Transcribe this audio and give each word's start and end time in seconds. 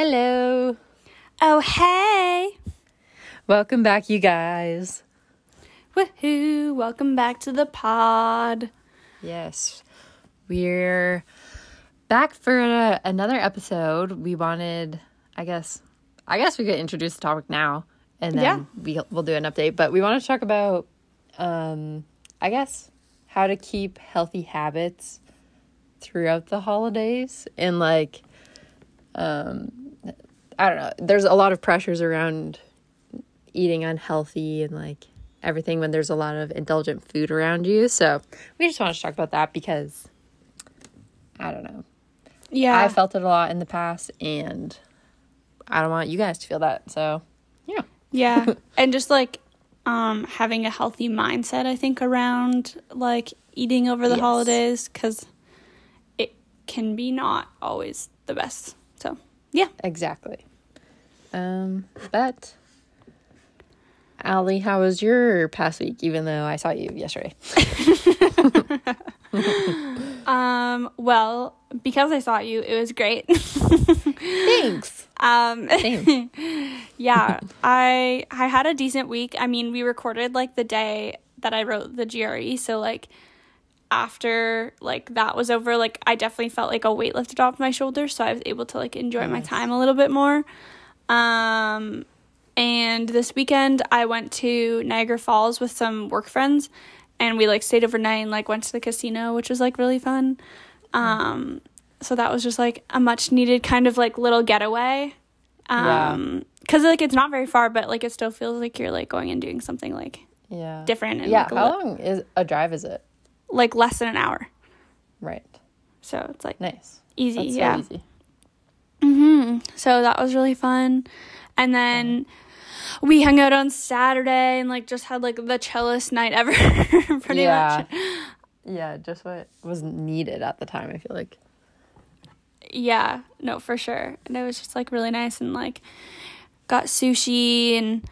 Hello. 0.00 0.76
Oh, 1.42 1.58
hey. 1.58 2.56
Welcome 3.48 3.82
back, 3.82 4.08
you 4.08 4.20
guys. 4.20 5.02
Woohoo. 5.96 6.72
Welcome 6.72 7.16
back 7.16 7.40
to 7.40 7.50
the 7.50 7.66
pod. 7.66 8.70
Yes. 9.20 9.82
We're 10.46 11.24
back 12.06 12.32
for 12.32 12.60
a, 12.60 13.00
another 13.04 13.34
episode. 13.34 14.12
We 14.12 14.36
wanted, 14.36 15.00
I 15.36 15.44
guess, 15.44 15.82
I 16.28 16.38
guess 16.38 16.58
we 16.58 16.64
could 16.64 16.78
introduce 16.78 17.16
the 17.16 17.22
topic 17.22 17.50
now 17.50 17.84
and 18.20 18.38
then 18.38 18.44
Yeah. 18.44 18.64
we, 18.80 19.00
we'll 19.10 19.24
do 19.24 19.34
an 19.34 19.42
update. 19.42 19.74
But 19.74 19.90
we 19.90 20.00
want 20.00 20.20
to 20.22 20.24
talk 20.24 20.42
about, 20.42 20.86
um, 21.38 22.04
I 22.40 22.50
guess, 22.50 22.88
how 23.26 23.48
to 23.48 23.56
keep 23.56 23.98
healthy 23.98 24.42
habits 24.42 25.18
throughout 25.98 26.46
the 26.46 26.60
holidays 26.60 27.48
and 27.58 27.80
like, 27.80 28.22
um, 29.16 29.72
I 30.58 30.68
don't 30.68 30.78
know. 30.78 30.92
There's 30.98 31.24
a 31.24 31.34
lot 31.34 31.52
of 31.52 31.60
pressures 31.60 32.00
around 32.00 32.58
eating 33.54 33.84
unhealthy 33.84 34.62
and 34.62 34.72
like 34.72 35.06
everything 35.42 35.80
when 35.80 35.90
there's 35.90 36.10
a 36.10 36.14
lot 36.14 36.34
of 36.34 36.50
indulgent 36.52 37.02
food 37.10 37.30
around 37.30 37.66
you. 37.66 37.88
So 37.88 38.20
we 38.58 38.66
just 38.66 38.80
wanted 38.80 38.94
to 38.94 39.02
talk 39.02 39.12
about 39.12 39.30
that 39.30 39.52
because 39.52 40.08
I 41.38 41.52
don't 41.52 41.64
know. 41.64 41.84
Yeah. 42.50 42.78
I 42.78 42.88
felt 42.88 43.14
it 43.14 43.22
a 43.22 43.26
lot 43.28 43.50
in 43.50 43.58
the 43.58 43.66
past 43.66 44.10
and 44.20 44.76
I 45.66 45.80
don't 45.80 45.90
want 45.90 46.08
you 46.08 46.18
guys 46.18 46.38
to 46.38 46.46
feel 46.46 46.58
that. 46.60 46.90
So 46.90 47.22
yeah. 47.66 47.82
yeah. 48.10 48.54
and 48.76 48.92
just 48.92 49.10
like 49.10 49.40
um 49.86 50.24
having 50.24 50.66
a 50.66 50.70
healthy 50.70 51.08
mindset 51.08 51.66
I 51.66 51.76
think 51.76 52.02
around 52.02 52.80
like 52.90 53.32
eating 53.54 53.88
over 53.88 54.08
the 54.08 54.16
Yes. 54.16 54.20
holidays 54.20 54.88
cuz 54.88 55.26
it 56.18 56.34
can 56.66 56.96
be 56.96 57.12
not 57.12 57.48
always 57.62 58.08
the 58.26 58.34
best. 58.34 58.76
So, 58.96 59.16
yeah. 59.52 59.68
Exactly. 59.84 60.38
Um 61.32 61.84
but 62.10 62.54
Allie, 64.22 64.58
how 64.58 64.80
was 64.80 65.00
your 65.00 65.48
past 65.48 65.80
week, 65.80 66.02
even 66.02 66.24
though 66.24 66.44
I 66.44 66.56
saw 66.56 66.70
you 66.70 66.90
yesterday? 66.94 67.34
Um 70.26 70.90
well, 70.98 71.56
because 71.82 72.12
I 72.12 72.18
saw 72.18 72.38
you, 72.38 72.60
it 72.60 72.78
was 72.78 72.92
great. 72.92 73.26
Thanks. 73.26 75.06
um 75.20 75.68
yeah, 76.98 77.40
I 77.64 78.26
I 78.30 78.46
had 78.46 78.66
a 78.66 78.74
decent 78.74 79.08
week. 79.08 79.34
I 79.38 79.46
mean, 79.46 79.72
we 79.72 79.82
recorded 79.82 80.34
like 80.34 80.54
the 80.54 80.64
day 80.64 81.16
that 81.38 81.54
I 81.54 81.62
wrote 81.62 81.96
the 81.96 82.04
GRE, 82.04 82.56
so 82.58 82.78
like 82.78 83.08
after 83.90 84.74
like 84.82 85.14
that 85.14 85.34
was 85.34 85.50
over, 85.50 85.78
like 85.78 85.98
I 86.06 86.14
definitely 86.14 86.50
felt 86.50 86.70
like 86.70 86.84
a 86.84 86.92
weight 86.92 87.14
lifted 87.14 87.40
off 87.40 87.58
my 87.58 87.70
shoulders, 87.70 88.14
so 88.14 88.24
I 88.24 88.34
was 88.34 88.42
able 88.44 88.66
to 88.66 88.76
like 88.76 88.94
enjoy 88.94 89.26
my 89.28 89.40
time 89.40 89.70
a 89.70 89.78
little 89.78 89.94
bit 89.94 90.10
more. 90.10 90.44
Um 91.08 92.04
and 92.56 93.08
this 93.08 93.34
weekend 93.34 93.82
I 93.92 94.04
went 94.06 94.32
to 94.32 94.82
Niagara 94.84 95.18
Falls 95.18 95.60
with 95.60 95.70
some 95.70 96.08
work 96.08 96.26
friends 96.28 96.70
and 97.20 97.38
we 97.38 97.46
like 97.46 97.62
stayed 97.62 97.84
overnight 97.84 98.22
and 98.22 98.30
like 98.30 98.48
went 98.48 98.64
to 98.64 98.72
the 98.72 98.80
casino, 98.80 99.34
which 99.34 99.48
was 99.48 99.60
like 99.60 99.78
really 99.78 99.98
fun. 99.98 100.38
Um 100.92 101.60
so 102.00 102.14
that 102.14 102.30
was 102.32 102.42
just 102.42 102.58
like 102.58 102.84
a 102.90 103.00
much 103.00 103.32
needed 103.32 103.62
kind 103.62 103.86
of 103.86 103.96
like 103.98 104.18
little 104.18 104.42
getaway. 104.42 105.14
Yeah. 105.70 106.10
Um 106.12 106.44
cuz 106.68 106.82
like 106.82 107.00
it's 107.02 107.14
not 107.14 107.30
very 107.30 107.46
far 107.46 107.70
but 107.70 107.88
like 107.88 108.04
it 108.04 108.12
still 108.12 108.30
feels 108.30 108.60
like 108.60 108.78
you're 108.78 108.90
like 108.90 109.08
going 109.08 109.30
and 109.30 109.40
doing 109.40 109.60
something 109.60 109.94
like 109.94 110.20
Yeah. 110.48 110.82
different 110.86 111.22
and 111.22 111.30
Yeah. 111.30 111.42
like, 111.42 111.54
How 111.54 111.64
li- 111.78 111.84
long 111.84 111.98
is 111.98 112.22
a 112.36 112.44
drive 112.44 112.72
is 112.72 112.84
it? 112.84 113.02
like 113.50 113.74
less 113.74 113.98
than 114.00 114.08
an 114.08 114.16
hour. 114.16 114.46
Right. 115.22 115.44
So 116.02 116.26
it's 116.34 116.44
like 116.44 116.60
Nice. 116.60 117.00
easy, 117.16 117.38
That's 117.44 117.54
so 117.54 117.58
yeah. 117.58 117.78
easy. 117.78 118.02
Hmm 119.02 119.58
So 119.76 120.02
that 120.02 120.18
was 120.20 120.34
really 120.34 120.54
fun. 120.54 121.06
And 121.56 121.74
then 121.74 122.26
we 123.02 123.22
hung 123.22 123.38
out 123.40 123.52
on 123.52 123.70
Saturday 123.70 124.60
and 124.60 124.68
like 124.68 124.86
just 124.86 125.04
had 125.04 125.22
like 125.22 125.36
the 125.36 125.58
chillest 125.58 126.12
night 126.12 126.32
ever 126.32 126.52
pretty 127.20 127.42
Yeah. 127.42 127.84
much. 127.90 128.00
Yeah, 128.64 128.96
just 128.98 129.24
what 129.24 129.48
was 129.62 129.82
needed 129.82 130.42
at 130.42 130.58
the 130.58 130.66
time, 130.66 130.90
I 130.90 130.98
feel 130.98 131.16
like. 131.16 131.38
Yeah, 132.70 133.22
no, 133.40 133.58
for 133.60 133.76
sure. 133.78 134.16
And 134.26 134.36
it 134.36 134.42
was 134.42 134.58
just 134.58 134.74
like 134.74 134.92
really 134.92 135.10
nice 135.10 135.40
and 135.40 135.54
like 135.54 135.80
got 136.66 136.84
sushi 136.84 137.78
and 137.78 138.02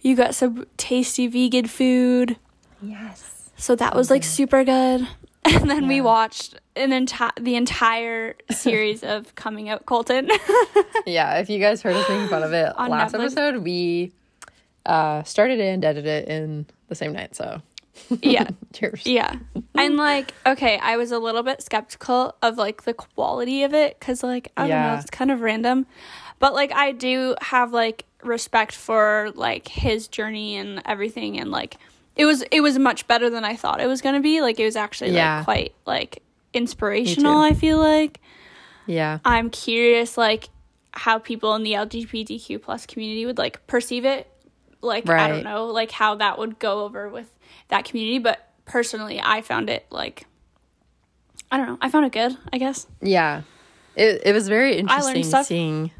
you 0.00 0.16
got 0.16 0.34
some 0.34 0.64
tasty 0.78 1.26
vegan 1.26 1.66
food. 1.66 2.36
Yes. 2.80 3.50
So 3.56 3.76
that 3.76 3.94
was 3.94 4.10
like 4.10 4.24
super 4.24 4.64
good. 4.64 5.06
And 5.44 5.70
then 5.70 5.88
we 5.88 6.00
watched 6.00 6.58
an 6.76 6.92
entire 6.92 7.30
the 7.40 7.56
entire 7.56 8.36
series 8.50 9.02
of 9.02 9.34
Coming 9.34 9.68
Out 9.68 9.86
Colton. 9.86 10.28
Yeah, 11.06 11.38
if 11.38 11.48
you 11.48 11.58
guys 11.58 11.80
heard 11.82 11.96
us 11.96 12.06
making 12.08 12.28
fun 12.28 12.42
of 12.42 12.52
it 12.52 12.72
On 12.76 12.90
last 12.90 13.14
Netflix. 13.14 13.20
episode, 13.32 13.56
we 13.64 14.12
uh 14.86 15.22
started 15.22 15.58
it 15.58 15.68
and 15.74 15.84
edited 15.84 16.06
it 16.06 16.28
in 16.28 16.66
the 16.88 16.94
same 16.94 17.12
night, 17.14 17.34
so 17.34 17.62
yeah. 18.22 18.48
cheers. 18.74 19.02
Yeah. 19.06 19.36
And 19.74 19.96
like, 19.96 20.34
okay, 20.46 20.78
I 20.78 20.96
was 20.98 21.10
a 21.10 21.18
little 21.18 21.42
bit 21.42 21.62
skeptical 21.62 22.34
of 22.42 22.58
like 22.58 22.82
the 22.84 22.92
quality 22.94 23.62
of 23.62 23.72
it 23.74 23.98
cuz 24.00 24.22
like 24.22 24.52
I 24.58 24.62
don't 24.62 24.68
Yeah. 24.70 24.92
know, 24.94 24.98
it's 25.00 25.10
kind 25.10 25.30
of 25.30 25.40
random. 25.40 25.86
But 26.38 26.52
like 26.54 26.72
I 26.72 26.92
do 26.92 27.34
have 27.40 27.72
like 27.72 28.04
respect 28.22 28.74
for 28.74 29.32
like 29.34 29.68
his 29.68 30.06
journey 30.06 30.56
and 30.56 30.82
everything 30.84 31.38
and 31.40 31.50
like 31.50 31.76
it 32.16 32.26
was 32.26 32.42
it 32.50 32.60
was 32.60 32.78
much 32.78 33.06
better 33.06 33.30
than 33.30 33.44
I 33.44 33.56
thought 33.56 33.80
it 33.80 33.86
was 33.86 34.02
going 34.02 34.14
to 34.14 34.20
be. 34.20 34.40
Like 34.40 34.58
it 34.60 34.64
was 34.64 34.76
actually 34.76 35.12
Yeah. 35.12 35.36
like 35.38 35.44
quite 35.44 35.74
like 35.86 36.22
inspirational, 36.52 37.38
I 37.38 37.52
feel 37.54 37.78
like. 37.78 38.20
Yeah. 38.86 39.18
I'm 39.24 39.50
curious 39.50 40.16
like 40.18 40.48
how 40.92 41.18
people 41.18 41.54
in 41.54 41.62
the 41.62 41.72
LGBTQ 41.74 42.60
plus 42.62 42.86
community 42.86 43.24
would 43.26 43.38
like 43.38 43.64
perceive 43.66 44.04
it. 44.04 44.26
Like 44.82 45.08
I 45.08 45.28
don't 45.28 45.44
know, 45.44 45.66
like 45.66 45.90
how 45.90 46.16
that 46.16 46.38
would 46.38 46.58
go 46.58 46.84
over 46.84 47.08
with 47.08 47.30
that 47.68 47.84
community, 47.84 48.18
but 48.18 48.48
personally 48.64 49.20
I 49.22 49.42
found 49.42 49.68
it 49.70 49.86
like 49.90 50.26
I 51.52 51.56
don't 51.56 51.66
know, 51.66 51.78
I 51.80 51.90
found 51.90 52.06
it 52.06 52.12
good, 52.12 52.36
I 52.52 52.58
guess. 52.58 52.86
Yeah. 53.00 53.42
It 53.96 54.22
it 54.24 54.32
was 54.32 54.48
very 54.48 54.76
interesting 54.76 55.24
seeing 55.44 55.90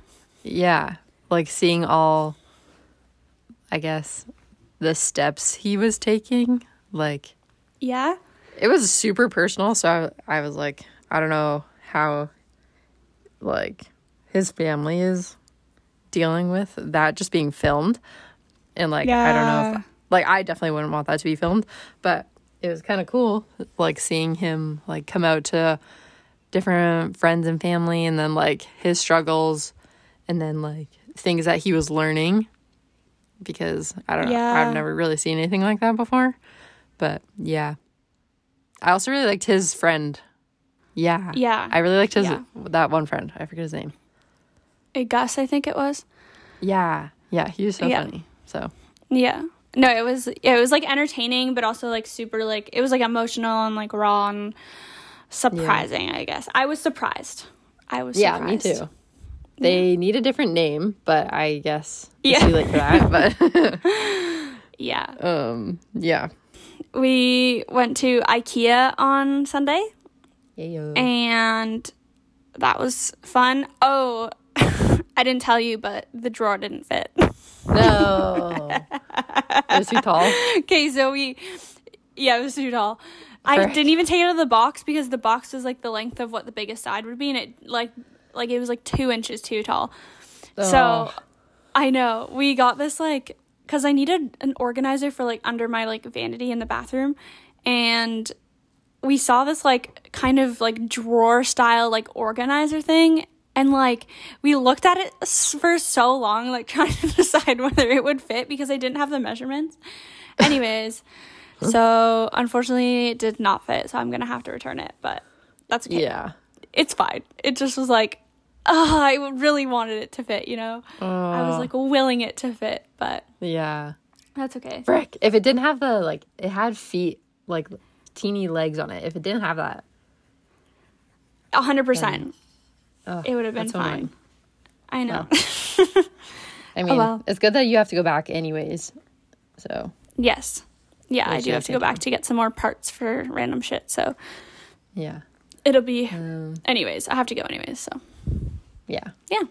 yeah, 0.43 0.97
like 1.28 1.49
seeing 1.49 1.84
all 1.84 2.37
I 3.70 3.78
guess 3.78 4.25
the 4.80 4.94
steps 4.94 5.54
he 5.54 5.76
was 5.76 5.98
taking. 5.98 6.64
Like 6.92 7.34
Yeah. 7.78 8.16
it 8.58 8.66
was 8.68 8.91
super 8.91 9.28
personal 9.28 9.74
so 9.76 10.10
I, 10.26 10.38
I 10.38 10.41
was 10.41 10.56
like 10.56 10.82
i 11.10 11.20
don't 11.20 11.30
know 11.30 11.64
how 11.88 12.28
like 13.40 13.84
his 14.32 14.50
family 14.52 15.00
is 15.00 15.36
dealing 16.10 16.50
with 16.50 16.72
that 16.76 17.14
just 17.14 17.30
being 17.32 17.52
filmed 17.52 17.98
and 18.76 18.90
like 18.90 19.08
i 19.08 19.32
don't 19.32 19.46
know 19.46 19.78
if 19.78 19.84
like 20.10 20.26
i 20.26 20.42
definitely 20.42 20.72
wouldn't 20.72 20.92
want 20.92 21.06
that 21.06 21.19
to 21.20 21.24
be 21.24 21.36
filmed 21.36 21.64
but 22.02 22.26
it 22.60 22.69
was 22.69 22.82
kind 22.82 23.00
of 23.00 23.06
cool 23.06 23.46
like 23.78 23.98
seeing 24.00 24.34
him 24.34 24.80
like 24.86 25.06
come 25.06 25.24
out 25.24 25.44
to 25.44 25.78
different 26.50 27.16
friends 27.16 27.46
and 27.46 27.60
family 27.62 28.04
and 28.04 28.19
then 28.19 28.34
like 28.34 28.62
his 28.82 28.98
struggles 29.00 29.72
and 30.28 30.40
then 30.42 30.60
like 30.60 30.88
things 31.16 31.44
that 31.44 31.58
he 31.60 31.72
was 31.72 31.88
learning 31.90 32.46
because 33.42 33.94
i 34.08 34.16
don't 34.16 34.26
know 34.26 34.32
i've 34.52 34.72
never 34.74 34.94
really 34.94 35.16
seen 35.16 35.38
anything 35.38 35.62
like 35.62 35.80
that 35.80 35.96
before 35.96 36.36
but 36.98 37.22
yeah 37.36 37.74
i 38.82 38.90
also 38.92 39.10
really 39.10 39.26
liked 39.26 39.44
his 39.44 39.72
friend 39.74 40.20
yeah 40.94 41.32
Yeah. 41.34 41.68
i 41.70 41.78
really 41.78 41.96
liked 41.96 42.14
his 42.14 42.24
Yeah. 42.24 42.42
that 42.54 42.90
one 42.90 43.06
friend 43.06 43.32
i 43.36 43.46
forget 43.46 43.62
his 43.62 43.72
name 43.72 43.92
Uh, 44.94 45.04
Gus, 45.04 45.38
I 45.38 45.46
think 45.46 45.66
it 45.66 45.76
was. 45.76 46.04
yeah 46.60 47.10
yeah 47.30 47.48
he 47.48 47.64
was 47.66 47.76
so 47.76 47.86
Yeah. 47.86 48.04
funny 48.04 48.24
so 48.46 48.70
Yeah. 49.08 49.42
No, 49.76 49.88
it 49.88 50.02
was 50.04 50.26
it 50.26 50.58
was 50.58 50.72
like 50.72 50.82
entertaining 50.90 51.54
but 51.54 51.62
also 51.62 51.88
like 51.88 52.06
super 52.06 52.44
like 52.44 52.70
it 52.72 52.80
was 52.80 52.90
like 52.90 53.00
emotional 53.02 53.66
and 53.66 53.76
like 53.76 53.92
raw 53.92 54.28
and 54.28 54.52
surprising, 55.28 56.10
I 56.10 56.24
guess. 56.24 56.48
I 56.54 56.66
was 56.66 56.80
surprised. 56.80 57.44
I 57.88 58.02
was 58.02 58.19
yeah 58.19 58.40
me 58.40 58.58
too 58.58 58.88
they 59.60 59.96
need 59.96 60.16
a 60.16 60.20
different 60.20 60.52
name 60.52 60.96
but 61.04 61.32
i 61.32 61.58
guess 61.58 62.10
Yeah. 62.22 62.40
too 62.40 62.48
late 62.52 62.66
for 62.66 62.72
that 62.72 63.10
but 63.10 63.80
Yeah. 64.78 65.06
um 65.20 65.78
yeah 65.94 66.28
we 66.94 67.62
went 67.68 67.96
to 67.98 68.20
IKEA 68.22 68.94
on 68.98 69.46
Sunday 69.46 69.80
yeah 70.56 70.92
and 70.96 71.88
that 72.58 72.78
was 72.80 73.12
fun. 73.22 73.66
Oh, 73.80 74.28
I 74.56 75.22
didn't 75.22 75.40
tell 75.40 75.60
you, 75.60 75.78
but 75.78 76.08
the 76.12 76.28
drawer 76.30 76.58
didn't 76.58 76.84
fit. 76.84 77.10
no 77.64 78.68
it 78.70 79.78
was 79.78 79.86
too 79.86 80.00
tall 80.00 80.30
okay, 80.58 80.90
so 80.90 81.12
we, 81.12 81.36
yeah, 82.16 82.38
it 82.38 82.42
was 82.42 82.56
too 82.56 82.70
tall. 82.72 83.00
I 83.44 83.64
didn't 83.66 83.88
even 83.90 84.04
take 84.04 84.20
it 84.20 84.24
out 84.24 84.32
of 84.32 84.36
the 84.36 84.46
box 84.46 84.82
because 84.82 85.08
the 85.08 85.18
box 85.18 85.52
was 85.52 85.64
like 85.64 85.80
the 85.80 85.90
length 85.90 86.18
of 86.20 86.32
what 86.32 86.44
the 86.44 86.52
biggest 86.52 86.82
side 86.82 87.06
would 87.06 87.18
be, 87.18 87.30
and 87.30 87.38
it 87.38 87.66
like 87.66 87.92
like 88.35 88.50
it 88.50 88.59
was 88.59 88.69
like 88.69 88.85
two 88.85 89.11
inches 89.11 89.41
too 89.43 89.62
tall. 89.62 89.91
So 90.61 91.11
Oh. 91.11 91.15
I 91.75 91.91
know 91.91 92.29
we 92.32 92.55
got 92.55 92.79
this 92.79 92.99
like 93.00 93.37
because 93.67 93.85
I 93.85 93.93
needed 93.93 94.37
an 94.41 94.55
organizer 94.56 95.11
for 95.11 95.25
like 95.25 95.41
under 95.44 95.69
my 95.69 95.85
like 95.85 96.05
vanity 96.05 96.50
in 96.50 96.59
the 96.59 96.67
bathroom, 96.67 97.15
and 97.65 98.31
we 99.03 99.17
saw 99.17 99.44
this 99.44 99.65
like 99.65 100.11
kind 100.12 100.38
of 100.38 100.61
like 100.61 100.88
drawer 100.88 101.43
style 101.44 101.91
like 101.91 102.09
organizer 102.17 102.81
thing 102.82 103.25
And 103.56 103.71
like 103.73 104.06
we 104.43 104.55
looked 104.56 104.85
at 104.87 104.97
it 104.99 105.12
for 105.27 105.79
so 105.79 106.17
long, 106.17 106.50
like 106.50 106.67
trying 106.77 106.93
to 106.93 107.06
decide 107.09 107.61
whether 107.61 107.88
it 107.88 108.03
would 108.05 108.21
fit 108.21 108.49
because 108.49 108.71
I 108.71 108.77
didn't 108.77 108.97
have 108.99 109.11
the 109.11 109.21
measurements. 109.21 109.79
Anyways, 110.38 111.03
so 111.61 112.29
unfortunately 112.32 113.11
it 113.11 113.19
did 113.19 113.38
not 113.41 113.67
fit, 113.67 113.91
so 113.91 113.99
I'm 113.99 114.11
gonna 114.11 114.27
have 114.27 114.43
to 114.44 114.53
return 114.53 114.79
it, 114.81 114.93
but 115.03 115.23
that's 115.69 115.87
okay. 115.87 116.03
Yeah. 116.03 116.32
It's 116.72 116.94
fine. 116.94 117.22
It 117.43 117.56
just 117.56 117.76
was 117.76 117.88
like, 117.88 118.20
oh, 118.67 119.00
I 119.00 119.14
really 119.34 119.67
wanted 119.67 120.02
it 120.02 120.12
to 120.12 120.25
fit, 120.25 120.46
you 120.49 120.56
know? 120.56 120.82
I 121.00 121.43
was 121.43 121.56
Oh, 121.56 121.58
like 121.58 121.72
willing 121.72 122.20
it 122.20 122.37
to 122.38 122.52
fit, 122.52 122.87
but 122.99 123.25
yeah. 123.40 123.94
that's 124.34 124.56
okay. 124.56 124.82
Frick. 124.84 125.17
If 125.20 125.34
it 125.34 125.43
didn't 125.43 125.62
have 125.62 125.81
the 125.81 126.00
like 126.00 126.25
it 126.38 126.50
had 126.50 126.76
feet 126.76 127.20
like 127.46 127.69
teeny 128.14 128.49
legs 128.49 128.78
on 128.78 128.90
it. 128.90 129.05
If 129.05 129.17
it 129.17 129.22
didn't 129.22 129.40
have 129.43 129.56
that, 129.56 129.82
A 131.52 131.62
hundred 131.62 131.87
percent. 131.87 132.34
oh, 133.06 133.22
It 133.25 133.34
would 133.34 133.44
have 133.44 133.55
been 133.55 133.69
fine. 133.69 134.11
I 134.90 135.05
know. 135.05 135.26
I 136.76 136.82
oh, 136.82 136.82
mean, 136.84 136.96
well. 136.96 137.22
it's 137.26 137.38
good 137.38 137.52
that 137.55 137.67
you 137.67 137.76
have 137.78 137.88
to 137.88 137.96
go 137.96 138.02
back 138.02 138.31
anyways. 138.31 138.93
So 139.58 139.93
yes. 140.17 140.62
Yeah, 141.08 141.28
I 141.28 141.40
do 141.40 141.50
have 141.52 141.64
to 141.64 141.72
go 141.72 141.81
back 141.81 141.99
to 142.00 142.11
get 142.11 142.25
some 142.25 142.37
more 142.37 142.50
parts 142.50 142.88
for 142.90 143.25
random 143.28 143.61
shit. 143.61 143.90
So 143.90 144.14
yeah, 144.94 145.20
it'll 145.64 145.82
be 145.82 146.08
um, 146.08 146.54
anyways, 146.64 147.08
I 147.08 147.14
have 147.14 147.26
to 147.26 147.34
go 147.34 147.42
anyways, 147.42 147.78
so 147.78 148.00
yeah. 148.86 149.08
yeah. 149.30 149.42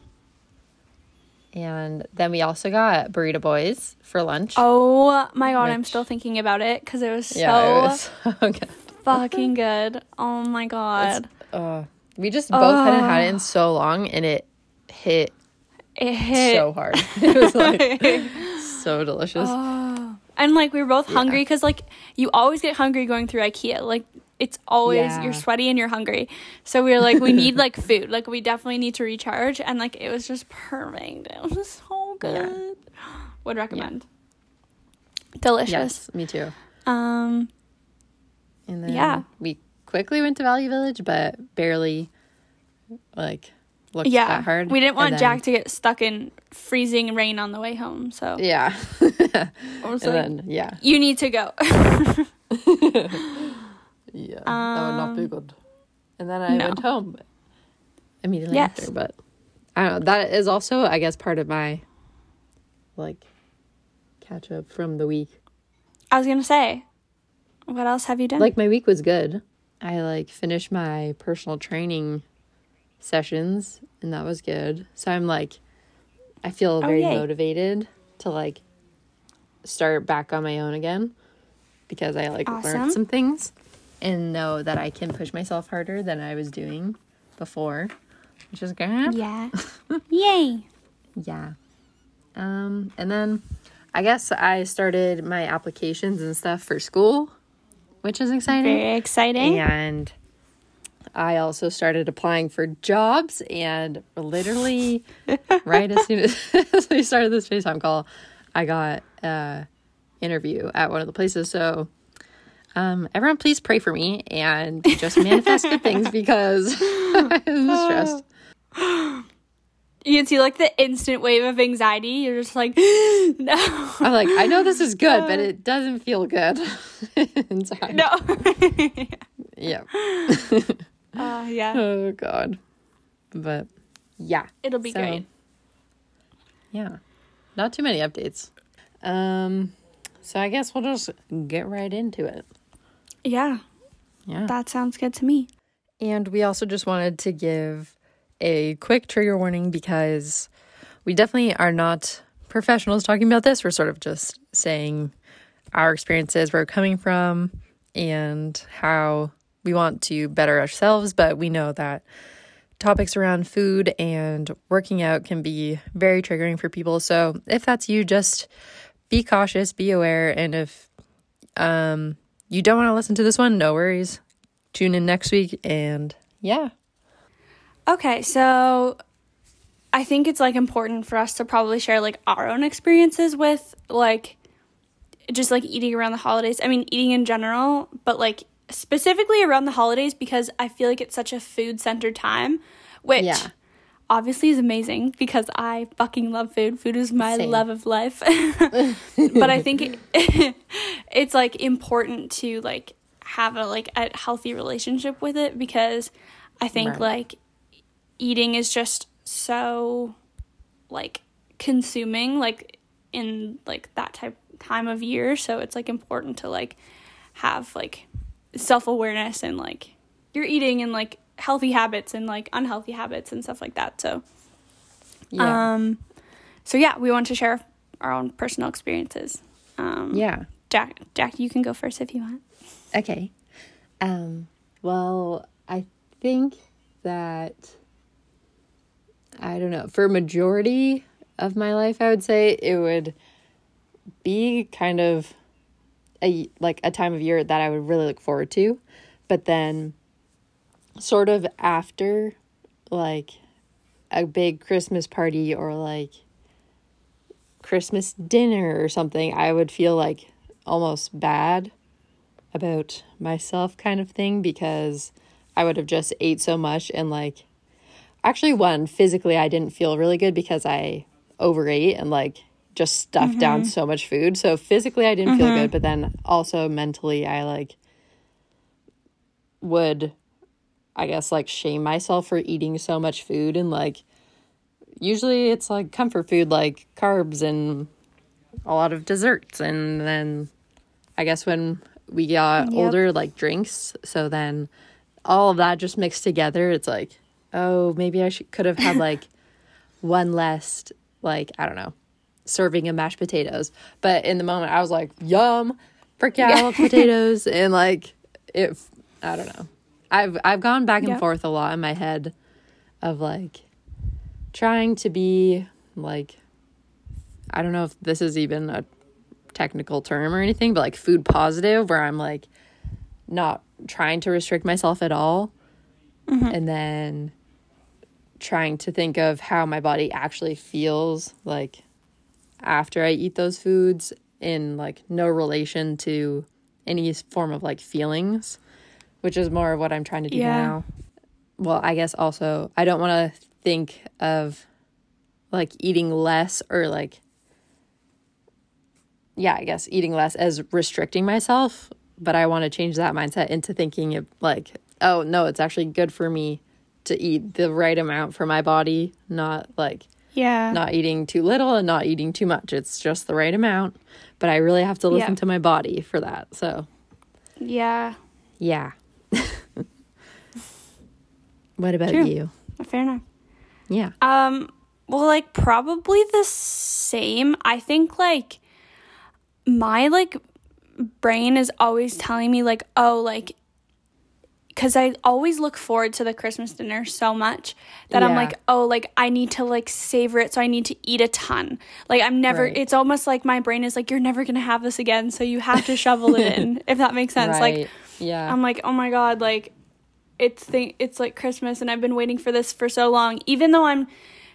And 1.54 2.06
then 2.14 2.30
we 2.32 2.42
also 2.42 2.70
got 2.70 3.12
burrito 3.12 3.42
boys 3.42 3.96
for 4.04 4.22
lunch. 4.22 4.54
Oh 4.58 5.30
my 5.34 5.54
god, 5.54 5.70
I'm 5.70 5.84
still 5.84 6.04
thinking 6.04 6.38
about 6.38 6.62
it 6.62 6.82
because 6.82 7.02
it 7.02 7.10
was 7.10 7.28
so 7.28 7.40
yeah, 7.40 7.78
it 7.78 7.82
was 7.82 8.10
so 8.24 8.34
good. 8.42 8.70
fucking 9.04 9.54
good. 9.56 10.04
Oh 10.18 10.44
my 10.44 10.68
god. 10.68 11.28
Uh, 11.52 11.84
we 12.18 12.30
just 12.30 12.52
both 12.52 12.86
hadn't 12.86 13.04
had 13.04 13.24
it 13.24 13.30
in 13.30 13.40
so 13.40 13.74
long, 13.74 14.08
and 14.10 14.26
it 14.26 14.46
hit 14.92 15.34
It 15.96 16.14
hit 16.14 16.56
so 16.58 16.74
hard. 16.74 16.96
it 17.22 17.36
was 17.36 17.56
like 17.56 18.62
so 18.84 19.04
delicious. 19.04 19.48
Oh. 19.50 20.18
And 20.38 20.54
like 20.54 20.72
we 20.72 20.82
were 20.82 20.88
both 20.88 21.08
hungry 21.08 21.42
because 21.42 21.64
like 21.64 21.82
you 22.16 22.30
always 22.32 22.62
get 22.62 22.76
hungry 22.76 23.06
going 23.06 23.28
through 23.28 23.42
IKEA. 23.42 23.82
Like 23.82 24.06
it's 24.40 24.58
always 24.68 24.98
Yeah. 25.12 25.24
you're 25.24 25.34
sweaty 25.34 25.70
and 25.70 25.78
you're 25.78 25.88
hungry. 25.90 26.28
So 26.64 26.84
we 26.84 26.92
were 26.92 27.02
like 27.02 27.20
we 27.20 27.34
need 27.34 27.56
like 27.64 27.76
food. 27.76 28.10
Like 28.10 28.28
we 28.28 28.42
definitely 28.42 28.78
need 28.78 28.96
to 28.96 29.04
recharge. 29.04 29.60
And 29.62 29.78
like 29.80 29.96
it 29.98 30.10
was 30.10 30.28
just 30.28 30.48
perfect. 30.50 31.28
It 31.28 31.56
was 31.56 31.82
so 31.88 32.16
good. 32.20 32.78
Would 33.44 33.58
recommend. 33.58 34.06
Delicious. 35.40 35.72
yes, 35.72 36.14
me 36.14 36.26
too. 36.26 36.52
Um. 36.86 37.50
And 38.68 38.84
then 38.84 38.94
Yeah. 38.94 39.24
we 39.40 39.58
quickly 39.86 40.22
went 40.22 40.38
to 40.38 40.44
Value 40.44 40.70
Village, 40.70 41.02
but 41.04 41.56
barely 41.56 42.10
like 43.16 43.52
looked 43.94 44.10
Yeah. 44.10 44.28
that 44.28 44.44
hard. 44.44 44.70
We 44.72 44.80
didn't 44.80 44.96
want 44.96 45.12
then- 45.12 45.20
Jack 45.20 45.42
to 45.44 45.52
get 45.52 45.70
stuck 45.70 46.02
in 46.02 46.32
freezing 46.52 47.14
rain 47.16 47.40
on 47.40 47.52
the 47.52 47.60
way 47.60 47.76
home. 47.76 48.12
So 48.12 48.38
Yeah. 48.40 48.74
And 49.02 49.52
like, 49.84 50.02
then 50.02 50.44
yeah, 50.48 50.78
you 50.82 51.00
need 51.00 51.18
to 51.20 51.30
go. 51.30 51.52
yeah, 54.28 54.40
that 54.76 54.86
would 54.88 54.96
not 54.96 55.16
be 55.16 55.28
good. 55.28 55.54
And 56.20 56.30
then 56.30 56.42
I 56.42 56.52
Um, 56.52 56.58
no. 56.58 56.66
went 56.66 56.80
home 56.80 57.16
immediately 58.24 58.58
Yes. 58.58 58.80
after. 58.80 58.92
But 58.92 59.16
I 59.76 59.84
don't 59.90 60.00
know. 60.00 60.06
That 60.06 60.32
is 60.34 60.48
also, 60.48 60.82
I 60.82 61.00
guess, 61.00 61.16
part 61.16 61.40
of 61.40 61.48
my 61.48 61.82
like 62.98 63.24
catch 64.20 64.52
up 64.52 64.72
from 64.72 64.98
the 64.98 65.08
week. 65.08 65.42
I 66.12 66.18
was 66.18 66.28
gonna 66.28 66.44
say, 66.44 66.86
what 67.66 67.88
else 67.88 68.06
have 68.06 68.20
you 68.20 68.28
done? 68.28 68.40
Like 68.40 68.58
my 68.58 68.68
week 68.68 68.86
was 68.88 69.02
good. 69.02 69.42
I 69.82 70.02
like 70.02 70.30
finished 70.30 70.72
my 70.72 71.16
personal 71.20 71.58
training 71.58 72.24
sessions 73.00 73.80
and 74.02 74.12
that 74.12 74.26
was 74.26 74.42
good. 74.42 74.86
So 74.94 75.12
I'm 75.12 75.26
like 75.26 75.60
I 76.44 76.52
feel 76.52 76.78
Oh, 76.78 76.82
very 76.82 77.02
yay. 77.02 77.16
motivated 77.16 77.88
to 78.20 78.30
like 78.30 78.62
start 79.64 80.06
back 80.06 80.34
on 80.34 80.44
my 80.44 80.60
own 80.60 80.74
again 80.74 81.12
because 81.88 82.16
I 82.16 82.28
like 82.30 82.50
Awesome. 82.50 82.80
learned 82.82 82.92
some 82.92 83.06
things 83.06 83.54
and 84.02 84.34
know 84.34 84.64
that 84.64 84.78
I 84.78 84.90
can 84.90 85.14
push 85.14 85.34
myself 85.34 85.70
harder 85.70 86.02
than 86.02 86.20
I 86.20 86.36
was 86.36 86.52
doing 86.52 86.96
before, 87.38 87.90
which 88.52 88.64
is 88.64 88.74
good. 88.74 89.14
yeah. 89.14 89.50
Yay. 90.10 90.64
Yeah. 91.16 91.54
Um, 92.36 92.92
and 92.98 93.12
then 93.12 93.42
I 93.94 94.04
guess 94.04 94.32
I 94.32 94.64
started 94.64 95.24
my 95.26 95.46
applications 95.46 96.22
and 96.22 96.36
stuff 96.36 96.62
for 96.62 96.80
school, 96.80 97.30
which 98.02 98.22
is 98.22 98.32
exciting. 98.32 98.78
Very 98.78 98.96
exciting. 98.96 99.60
And 99.60 100.12
I 101.16 101.38
also 101.38 101.70
started 101.70 102.08
applying 102.08 102.50
for 102.50 102.68
jobs 102.68 103.42
and 103.50 104.04
literally 104.16 105.04
right 105.66 105.92
as 105.92 106.06
soon 106.06 106.20
as, 106.74 106.88
we 106.90 107.04
started 107.04 107.32
this 107.32 107.50
FaceTime 107.50 107.82
call, 107.82 108.06
I 108.54 108.66
got 108.66 109.04
a 109.24 109.68
interview 110.22 110.70
at 110.74 110.92
one 110.92 111.02
of 111.02 111.08
the 111.08 111.14
places. 111.14 111.50
So 111.50 111.88
um, 112.80 113.10
everyone 113.14 113.38
please 113.38 113.60
pray 113.60 113.80
for 113.80 113.92
me 113.92 114.24
and 114.28 114.84
just 114.98 115.18
manifest 115.18 115.66
good 115.66 115.84
things 115.84 116.10
because 116.20 116.76
I'm 117.16 117.42
stressed. 117.44 118.24
You 120.06 120.18
can 120.18 120.26
see 120.26 120.40
like 120.40 120.58
the 120.58 120.72
instant 120.82 121.22
wave 121.22 121.44
of 121.44 121.60
anxiety. 121.60 122.08
You're 122.08 122.42
just 122.42 122.56
like, 122.56 122.74
no, 122.78 123.94
I'm 124.00 124.14
like, 124.14 124.30
I 124.30 124.46
know 124.48 124.64
this 124.64 124.80
is 124.80 124.96
good, 125.08 125.28
but 125.28 125.40
it 125.40 125.64
doesn't 125.64 126.00
feel 126.00 126.26
good 126.26 126.58
inside. 127.50 127.96
no. 127.96 128.10
Yeah. 129.58 129.82
uh, 131.18 131.46
yeah, 131.50 131.74
Oh 131.76 132.14
God. 132.14 132.58
But 133.32 133.68
yeah. 134.18 134.46
it'll 134.64 134.80
be 134.80 134.92
So, 134.94 135.02
great. 135.02 135.26
Yeah. 136.72 136.98
Not 137.58 137.74
too 137.74 137.84
many 137.84 138.00
updates. 138.00 138.52
Um 139.04 139.74
so 140.22 140.40
I 140.40 140.48
guess 140.50 140.74
we'll 140.74 140.84
just 140.84 141.10
get 141.48 141.68
right 141.68 141.92
into 141.94 142.26
it. 142.26 142.46
Yeah, 143.30 143.60
Yeah. 144.26 144.48
that 144.48 144.70
sounds 144.70 144.98
good 144.98 145.14
to 145.16 145.26
me. 145.26 145.48
And 146.02 146.28
we 146.30 146.42
also 146.42 146.66
just 146.66 146.88
wanted 146.88 147.20
to 147.20 147.32
give 147.32 147.96
a 148.42 148.74
quick 148.76 149.06
trigger 149.08 149.38
warning 149.38 149.70
because 149.70 150.50
we 151.06 151.14
definitely 151.14 151.56
are 151.56 151.72
not 151.72 152.24
professionals 152.48 153.04
talking 153.04 153.28
about 153.28 153.44
this. 153.44 153.64
We're 153.64 153.70
sort 153.70 153.90
of 153.90 154.00
just 154.00 154.40
saying 154.52 155.14
our 155.74 155.94
experiences, 155.94 156.52
where 156.52 156.64
we're 156.64 156.66
coming 156.66 156.98
from, 156.98 157.52
and 157.94 158.58
how 158.76 159.32
we 159.64 159.76
want 159.76 160.02
to 160.04 160.28
better 160.30 160.60
ourselves. 160.60 161.14
But 161.14 161.38
we 161.38 161.52
know 161.52 161.72
that 161.74 162.02
topics 162.80 163.16
around 163.16 163.48
food 163.48 163.94
and 164.00 164.50
working 164.70 165.04
out 165.04 165.26
can 165.26 165.44
be 165.44 165.80
very 165.94 166.24
triggering 166.24 166.58
for 166.58 166.70
people. 166.70 167.00
So 167.00 167.40
if 167.46 167.64
that's 167.64 167.90
you, 167.90 168.04
just 168.04 168.48
be 169.10 169.24
cautious, 169.24 169.72
be 169.72 169.92
aware, 169.92 170.32
and 170.36 170.56
if 170.56 170.90
um, 171.58 172.18
you 172.50 172.62
don't 172.62 172.78
want 172.78 172.88
to 172.90 172.94
listen 172.94 173.16
to 173.16 173.24
this 173.24 173.38
one, 173.38 173.58
no 173.58 173.74
worries. 173.74 174.20
Tune 174.74 174.94
in 174.96 175.06
next 175.06 175.32
week, 175.32 175.60
and 175.64 176.16
yeah, 176.42 176.70
Okay, 177.88 178.22
so 178.22 178.98
I 179.92 180.04
think 180.04 180.28
it's 180.28 180.40
like 180.40 180.56
important 180.56 181.08
for 181.08 181.18
us 181.18 181.34
to 181.36 181.46
probably 181.46 181.80
share 181.80 182.00
like 182.02 182.20
our 182.28 182.48
own 182.48 182.64
experiences 182.64 183.36
with 183.36 183.74
like 183.90 184.38
just 185.34 185.50
like 185.50 185.66
eating 185.66 185.96
around 185.96 186.12
the 186.12 186.18
holidays. 186.20 186.60
I 186.64 186.68
mean, 186.68 186.86
eating 186.92 187.12
in 187.12 187.26
general, 187.26 187.90
but 188.06 188.20
like 188.20 188.44
specifically 188.70 189.44
around 189.44 189.66
the 189.66 189.72
holidays 189.72 190.14
because 190.14 190.52
I 190.60 190.68
feel 190.68 190.88
like 190.88 191.02
it's 191.02 191.16
such 191.16 191.34
a 191.34 191.40
food 191.40 191.82
centered 191.82 192.16
time, 192.16 192.60
which 193.02 193.24
Yeah. 193.26 193.48
obviously 194.08 194.50
is 194.50 194.60
amazing 194.60 195.16
because 195.18 195.50
I 195.56 195.88
fucking 195.98 196.32
love 196.32 196.54
food. 196.54 196.80
Food 196.80 196.96
is 196.96 197.12
my 197.12 197.38
Same. 197.38 197.50
love 197.50 197.70
of 197.70 197.88
life. 197.88 198.20
but 199.34 199.50
I 199.50 199.64
think 199.64 199.98
it, 200.14 200.56
it's 201.12 201.34
like 201.34 201.56
important 201.58 202.32
to 202.32 202.62
like 202.62 202.94
have 203.24 203.56
a 203.56 203.66
like 203.66 203.90
a 203.96 204.16
healthy 204.18 204.54
relationship 204.54 205.22
with 205.22 205.38
it 205.38 205.58
because 205.58 206.12
I 206.62 206.68
think 206.68 206.92
Right. 206.94 207.00
like 207.00 207.36
eating 208.18 208.56
is 208.56 208.72
just 208.74 209.08
so 209.24 210.16
like 210.90 211.22
consuming 211.58 212.40
like 212.40 212.80
in 213.14 213.60
like 213.66 213.94
that 213.96 214.14
type 214.14 214.36
time 214.60 214.88
of 214.88 215.02
year 215.04 215.36
so 215.36 215.60
it's 215.60 215.76
like 215.76 215.88
important 215.90 216.38
to 216.40 216.50
like 216.50 216.76
have 217.34 217.74
like 217.76 218.08
self-awareness 218.56 219.44
and 219.44 219.58
like 219.58 219.92
you're 220.34 220.44
eating 220.46 220.82
and 220.82 220.92
like 220.92 221.18
healthy 221.38 221.72
habits 221.72 222.14
and 222.14 222.26
like 222.28 222.50
unhealthy 222.52 222.92
habits 222.92 223.32
and 223.32 223.44
stuff 223.44 223.62
like 223.62 223.76
that 223.76 224.02
so 224.02 224.22
yeah, 225.32 225.74
um 225.74 225.98
so 226.64 226.78
yeah 226.78 226.98
we 226.98 227.12
want 227.12 227.28
to 227.28 227.36
share 227.36 227.60
our 228.02 228.12
own 228.12 228.32
personal 228.32 228.68
experiences 228.68 229.42
um 229.78 230.12
yeah. 230.16 230.44
Jack 230.70 231.00
jack 231.16 231.40
you 231.40 231.50
can 231.50 231.62
go 231.62 231.74
first 231.74 232.02
if 232.02 232.14
you 232.14 232.22
want 232.22 232.42
Okay. 232.96 233.32
Um. 234.02 234.48
Well, 234.82 235.48
I 235.68 235.86
think 236.22 236.56
that 237.04 237.76
I 239.40 239.60
don't 239.60 239.72
know. 239.72 239.88
For 239.88 240.08
majority 240.08 241.06
of 241.38 241.56
my 241.56 241.76
life, 241.76 242.02
I 242.02 242.10
would 242.10 242.24
say 242.24 242.58
it 242.62 242.78
would 242.78 243.14
be 244.24 244.68
kind 244.72 245.00
of 245.00 245.34
a 246.24 246.50
like 246.60 246.80
a 246.84 246.92
time 246.92 247.14
of 247.14 247.22
year 247.22 247.44
that 247.44 247.62
I 247.62 247.70
would 247.70 247.88
really 247.88 248.06
look 248.06 248.22
forward 248.22 248.52
to, 248.52 248.80
but 249.28 249.46
then 249.46 249.94
sort 251.00 251.30
of 251.30 251.46
after 251.58 252.34
like 252.90 253.32
a 254.12 254.26
big 254.26 254.66
Christmas 254.66 255.06
party 255.06 255.54
or 255.54 255.76
like 255.76 256.12
Christmas 257.62 258.14
dinner 258.14 258.82
or 258.82 258.90
something, 258.90 259.34
I 259.34 259.54
would 259.54 259.72
feel 259.72 259.96
like 259.96 260.32
almost 260.70 261.20
bad 261.20 261.72
about 262.54 263.04
myself 263.20 263.76
kind 263.78 264.00
of 264.00 264.12
thing 264.12 264.42
because 264.42 265.12
I 265.56 265.64
would 265.64 265.78
have 265.78 265.86
just 265.86 266.14
ate 266.20 266.42
so 266.42 266.58
much 266.58 266.92
and 266.94 267.10
like 267.10 267.46
actually 268.24 268.54
one 268.54 268.88
physically 268.88 269.38
I 269.38 269.48
didn't 269.48 269.74
feel 269.74 269.98
really 269.98 270.18
good 270.18 270.34
because 270.34 270.66
I 270.66 271.06
overate 271.40 271.98
and 271.98 272.10
like 272.10 272.38
just 272.76 272.98
stuffed 272.98 273.32
mm-hmm. 273.32 273.40
down 273.40 273.66
so 273.66 273.86
much 273.86 274.08
food. 274.08 274.38
So 274.38 274.56
physically 274.56 275.06
I 275.06 275.16
didn't 275.16 275.34
mm-hmm. 275.34 275.48
feel 275.48 275.56
good, 275.56 275.72
but 275.72 275.82
then 275.82 276.16
also 276.24 276.70
mentally 276.70 277.26
I 277.26 277.44
like 277.44 277.76
would 279.62 280.14
I 280.96 281.08
guess 281.08 281.32
like 281.32 281.48
shame 281.48 281.84
myself 281.84 282.28
for 282.28 282.38
eating 282.38 282.78
so 282.78 283.00
much 283.00 283.24
food 283.24 283.58
and 283.58 283.70
like 283.70 284.04
usually 285.00 285.50
it's 285.50 285.70
like 285.70 285.92
comfort 285.92 286.30
food 286.30 286.50
like 286.50 286.88
carbs 286.96 287.42
and 287.42 287.88
a 288.66 288.74
lot 288.74 288.94
of 288.94 289.06
desserts 289.06 289.60
and 289.60 290.02
then 290.02 290.50
I 291.20 291.26
guess 291.26 291.46
when 291.46 291.82
we 292.10 292.28
got 292.28 292.72
yep. 292.72 292.80
older 292.80 293.12
like 293.12 293.36
drinks 293.36 293.94
so 294.06 294.30
then 294.30 294.70
all 295.26 295.50
of 295.50 295.58
that 295.58 295.78
just 295.78 295.98
mixed 295.98 296.24
together 296.24 296.72
it's 296.72 296.88
like 296.88 297.20
oh 297.54 297.94
maybe 297.96 298.24
I 298.24 298.30
should 298.30 298.50
could 298.52 298.66
have 298.66 298.78
had 298.78 298.96
like 299.08 299.28
one 300.00 300.32
less 300.32 300.86
like 301.22 301.52
I 301.60 301.66
don't 301.66 301.76
know 301.76 301.92
serving 302.46 302.88
of 302.88 302.96
mashed 302.96 303.20
potatoes 303.20 303.74
but 304.00 304.24
in 304.24 304.38
the 304.38 304.46
moment 304.46 304.72
I 304.72 304.80
was 304.80 304.92
like 304.92 305.12
yum 305.22 305.78
freaking 306.22 306.38
yeah. 306.38 306.72
potatoes 306.76 307.48
and 307.48 307.74
like 307.74 308.14
if 308.54 308.88
I 309.22 309.36
don't 309.36 309.58
know 309.58 309.68
I've 310.10 310.38
I've 310.46 310.62
gone 310.62 310.86
back 310.86 311.04
and 311.04 311.10
yep. 311.10 311.20
forth 311.20 311.44
a 311.44 311.50
lot 311.50 311.74
in 311.74 311.82
my 311.82 311.96
head 311.96 312.34
of 313.02 313.20
like 313.20 313.60
trying 314.54 314.96
to 314.96 315.10
be 315.10 315.68
like 315.98 316.38
I 317.52 317.62
don't 317.62 317.74
know 317.74 317.84
if 317.84 318.00
this 318.00 318.22
is 318.22 318.38
even 318.38 318.70
a 318.70 318.86
technical 319.60 320.02
term 320.02 320.34
or 320.34 320.40
anything, 320.40 320.74
but 320.74 320.80
like 320.80 320.96
food 320.96 321.26
positive 321.26 321.90
where 321.90 322.02
I'm 322.02 322.18
like 322.18 322.48
not 323.28 323.62
trying 323.88 324.22
to 324.22 324.32
restrict 324.32 324.64
myself 324.64 325.04
at 325.04 325.12
all. 325.12 325.52
Mm-hmm. 326.28 326.48
And 326.48 326.68
then 326.68 327.32
trying 328.40 328.78
to 328.78 328.92
think 328.92 329.18
of 329.18 329.42
how 329.42 329.66
my 329.66 329.82
body 329.82 330.12
actually 330.12 330.56
feels 330.56 331.34
like 331.44 331.84
after 332.62 333.04
I 333.04 333.12
eat 333.12 333.36
those 333.36 333.58
foods 333.58 334.14
in 334.40 334.78
like 334.78 335.02
no 335.10 335.28
relation 335.28 335.98
to 335.98 336.46
any 336.88 337.12
form 337.14 337.52
of 337.52 337.62
like 337.62 337.82
feelings, 337.82 338.60
which 339.22 339.36
is 339.36 339.50
more 339.50 339.74
of 339.74 339.80
what 339.80 339.92
I'm 339.92 340.06
trying 340.06 340.24
to 340.24 340.30
do 340.30 340.38
yeah. 340.38 340.62
now. 340.62 340.84
Well, 341.58 341.82
I 341.84 341.96
guess 341.96 342.14
also 342.14 342.72
I 342.78 342.86
don't 342.86 343.02
want 343.02 343.34
to 343.34 343.48
think 343.62 344.04
of 344.22 344.66
like 345.52 345.74
eating 345.80 346.12
less 346.12 346.62
or 346.70 346.88
like 346.88 347.20
yeah, 349.40 349.56
I 349.56 349.64
guess 349.64 349.88
eating 349.92 350.14
less 350.14 350.36
as 350.36 350.62
restricting 350.72 351.26
myself, 351.26 351.90
but 352.18 352.36
I 352.36 352.46
want 352.48 352.64
to 352.64 352.70
change 352.70 352.98
that 352.98 353.14
mindset 353.14 353.48
into 353.48 353.74
thinking 353.74 354.16
of 354.16 354.26
like, 354.42 354.72
oh, 355.02 355.24
no, 355.24 355.46
it's 355.46 355.60
actually 355.60 355.86
good 355.86 356.12
for 356.12 356.30
me 356.30 356.62
to 357.06 357.20
eat 357.20 357.54
the 357.54 357.72
right 357.72 357.98
amount 357.98 358.36
for 358.36 358.46
my 358.46 358.62
body, 358.62 359.14
not 359.30 359.70
like 359.78 360.06
yeah, 360.34 360.72
not 360.74 360.94
eating 360.94 361.26
too 361.26 361.42
little 361.42 361.76
and 361.76 361.88
not 361.88 362.06
eating 362.06 362.34
too 362.34 362.46
much. 362.46 362.74
It's 362.74 363.00
just 363.00 363.28
the 363.28 363.34
right 363.34 363.54
amount, 363.54 363.96
but 364.40 364.50
I 364.50 364.58
really 364.58 364.84
have 364.84 365.00
to 365.00 365.10
listen 365.10 365.36
to 365.38 365.46
my 365.46 365.58
body 365.58 366.02
for 366.02 366.20
that. 366.20 366.54
So, 366.54 366.86
yeah. 367.58 368.16
Yeah. 368.60 368.92
what 371.78 371.96
about 371.96 372.10
True. 372.10 372.26
you? 372.26 372.50
Fair 372.84 373.04
enough. 373.04 373.22
Yeah. 373.88 374.12
Um 374.22 374.70
well 375.08 375.26
like 375.26 375.54
probably 375.54 376.24
the 376.32 376.44
same. 376.44 377.56
I 377.64 377.80
think 377.80 378.20
like 378.20 378.60
my 379.78 380.08
like 380.08 380.38
brain 381.22 381.58
is 381.58 381.72
always 381.80 382.18
telling 382.18 382.52
me 382.52 382.64
like 382.64 382.84
oh 382.98 383.22
like 383.22 383.56
because 384.80 384.96
I 384.96 385.14
always 385.26 385.60
look 385.60 385.76
forward 385.76 386.14
to 386.14 386.24
the 386.24 386.34
Christmas 386.34 386.72
dinner 386.72 387.04
so 387.04 387.34
much 387.34 387.76
that 388.12 388.22
yeah. 388.22 388.30
I'm 388.30 388.34
like, 388.34 388.54
oh, 388.70 388.86
like 388.86 389.12
I 389.18 389.28
need 389.28 389.52
to 389.52 389.66
like 389.66 389.90
savor 389.90 390.40
it, 390.40 390.54
so 390.54 390.62
I 390.62 390.68
need 390.68 390.86
to 390.86 390.96
eat 391.04 391.20
a 391.20 391.28
ton. 391.28 391.80
Like 392.08 392.22
I'm 392.22 392.40
never. 392.40 392.64
Right. 392.64 392.78
It's 392.78 392.94
almost 392.94 393.28
like 393.28 393.44
my 393.44 393.60
brain 393.60 393.84
is 393.84 393.98
like, 393.98 394.10
you're 394.10 394.22
never 394.22 394.46
gonna 394.46 394.62
have 394.62 394.82
this 394.82 394.98
again, 394.98 395.32
so 395.32 395.44
you 395.44 395.60
have 395.60 395.86
to 395.88 395.98
shovel 395.98 396.34
it 396.36 396.58
in, 396.58 396.82
if 396.88 396.98
that 397.00 397.14
makes 397.14 397.34
sense. 397.34 397.60
Right. 397.60 397.80
Like, 397.80 397.90
yeah, 398.20 398.50
I'm 398.50 398.62
like, 398.62 398.80
oh 398.86 398.94
my 398.94 399.10
god, 399.10 399.42
like 399.42 399.74
it's 400.38 400.64
the 400.64 400.96
it's 400.98 401.20
like 401.20 401.36
Christmas 401.36 401.82
and 401.82 401.92
I've 401.92 402.00
been 402.00 402.16
waiting 402.16 402.38
for 402.38 402.54
this 402.54 402.72
for 402.72 402.88
so 402.88 403.10
long. 403.10 403.40
Even 403.46 403.72
though 403.72 403.86
I'm 403.86 404.08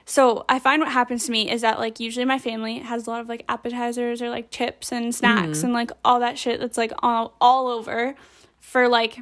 so 0.07 0.45
I 0.49 0.59
find 0.59 0.81
what 0.81 0.93
happens 0.93 1.25
to 1.27 1.33
me 1.33 1.51
is 1.51 1.63
that 1.63 1.79
like 1.79 1.99
usually 1.99 2.27
my 2.27 2.39
family 2.39 2.79
has 2.79 3.07
a 3.07 3.11
lot 3.11 3.21
of 3.21 3.29
like 3.29 3.45
appetizers 3.49 4.21
or 4.21 4.29
like 4.29 4.51
chips 4.51 4.93
and 4.93 5.15
snacks 5.15 5.59
mm-hmm. 5.59 5.67
and 5.67 5.75
like 5.75 5.91
all 6.05 6.21
that 6.21 6.39
shit 6.39 6.61
that's 6.61 6.77
like 6.77 6.93
all 7.03 7.35
all 7.41 7.69
over 7.69 8.15
for 8.61 8.89
like 8.89 9.21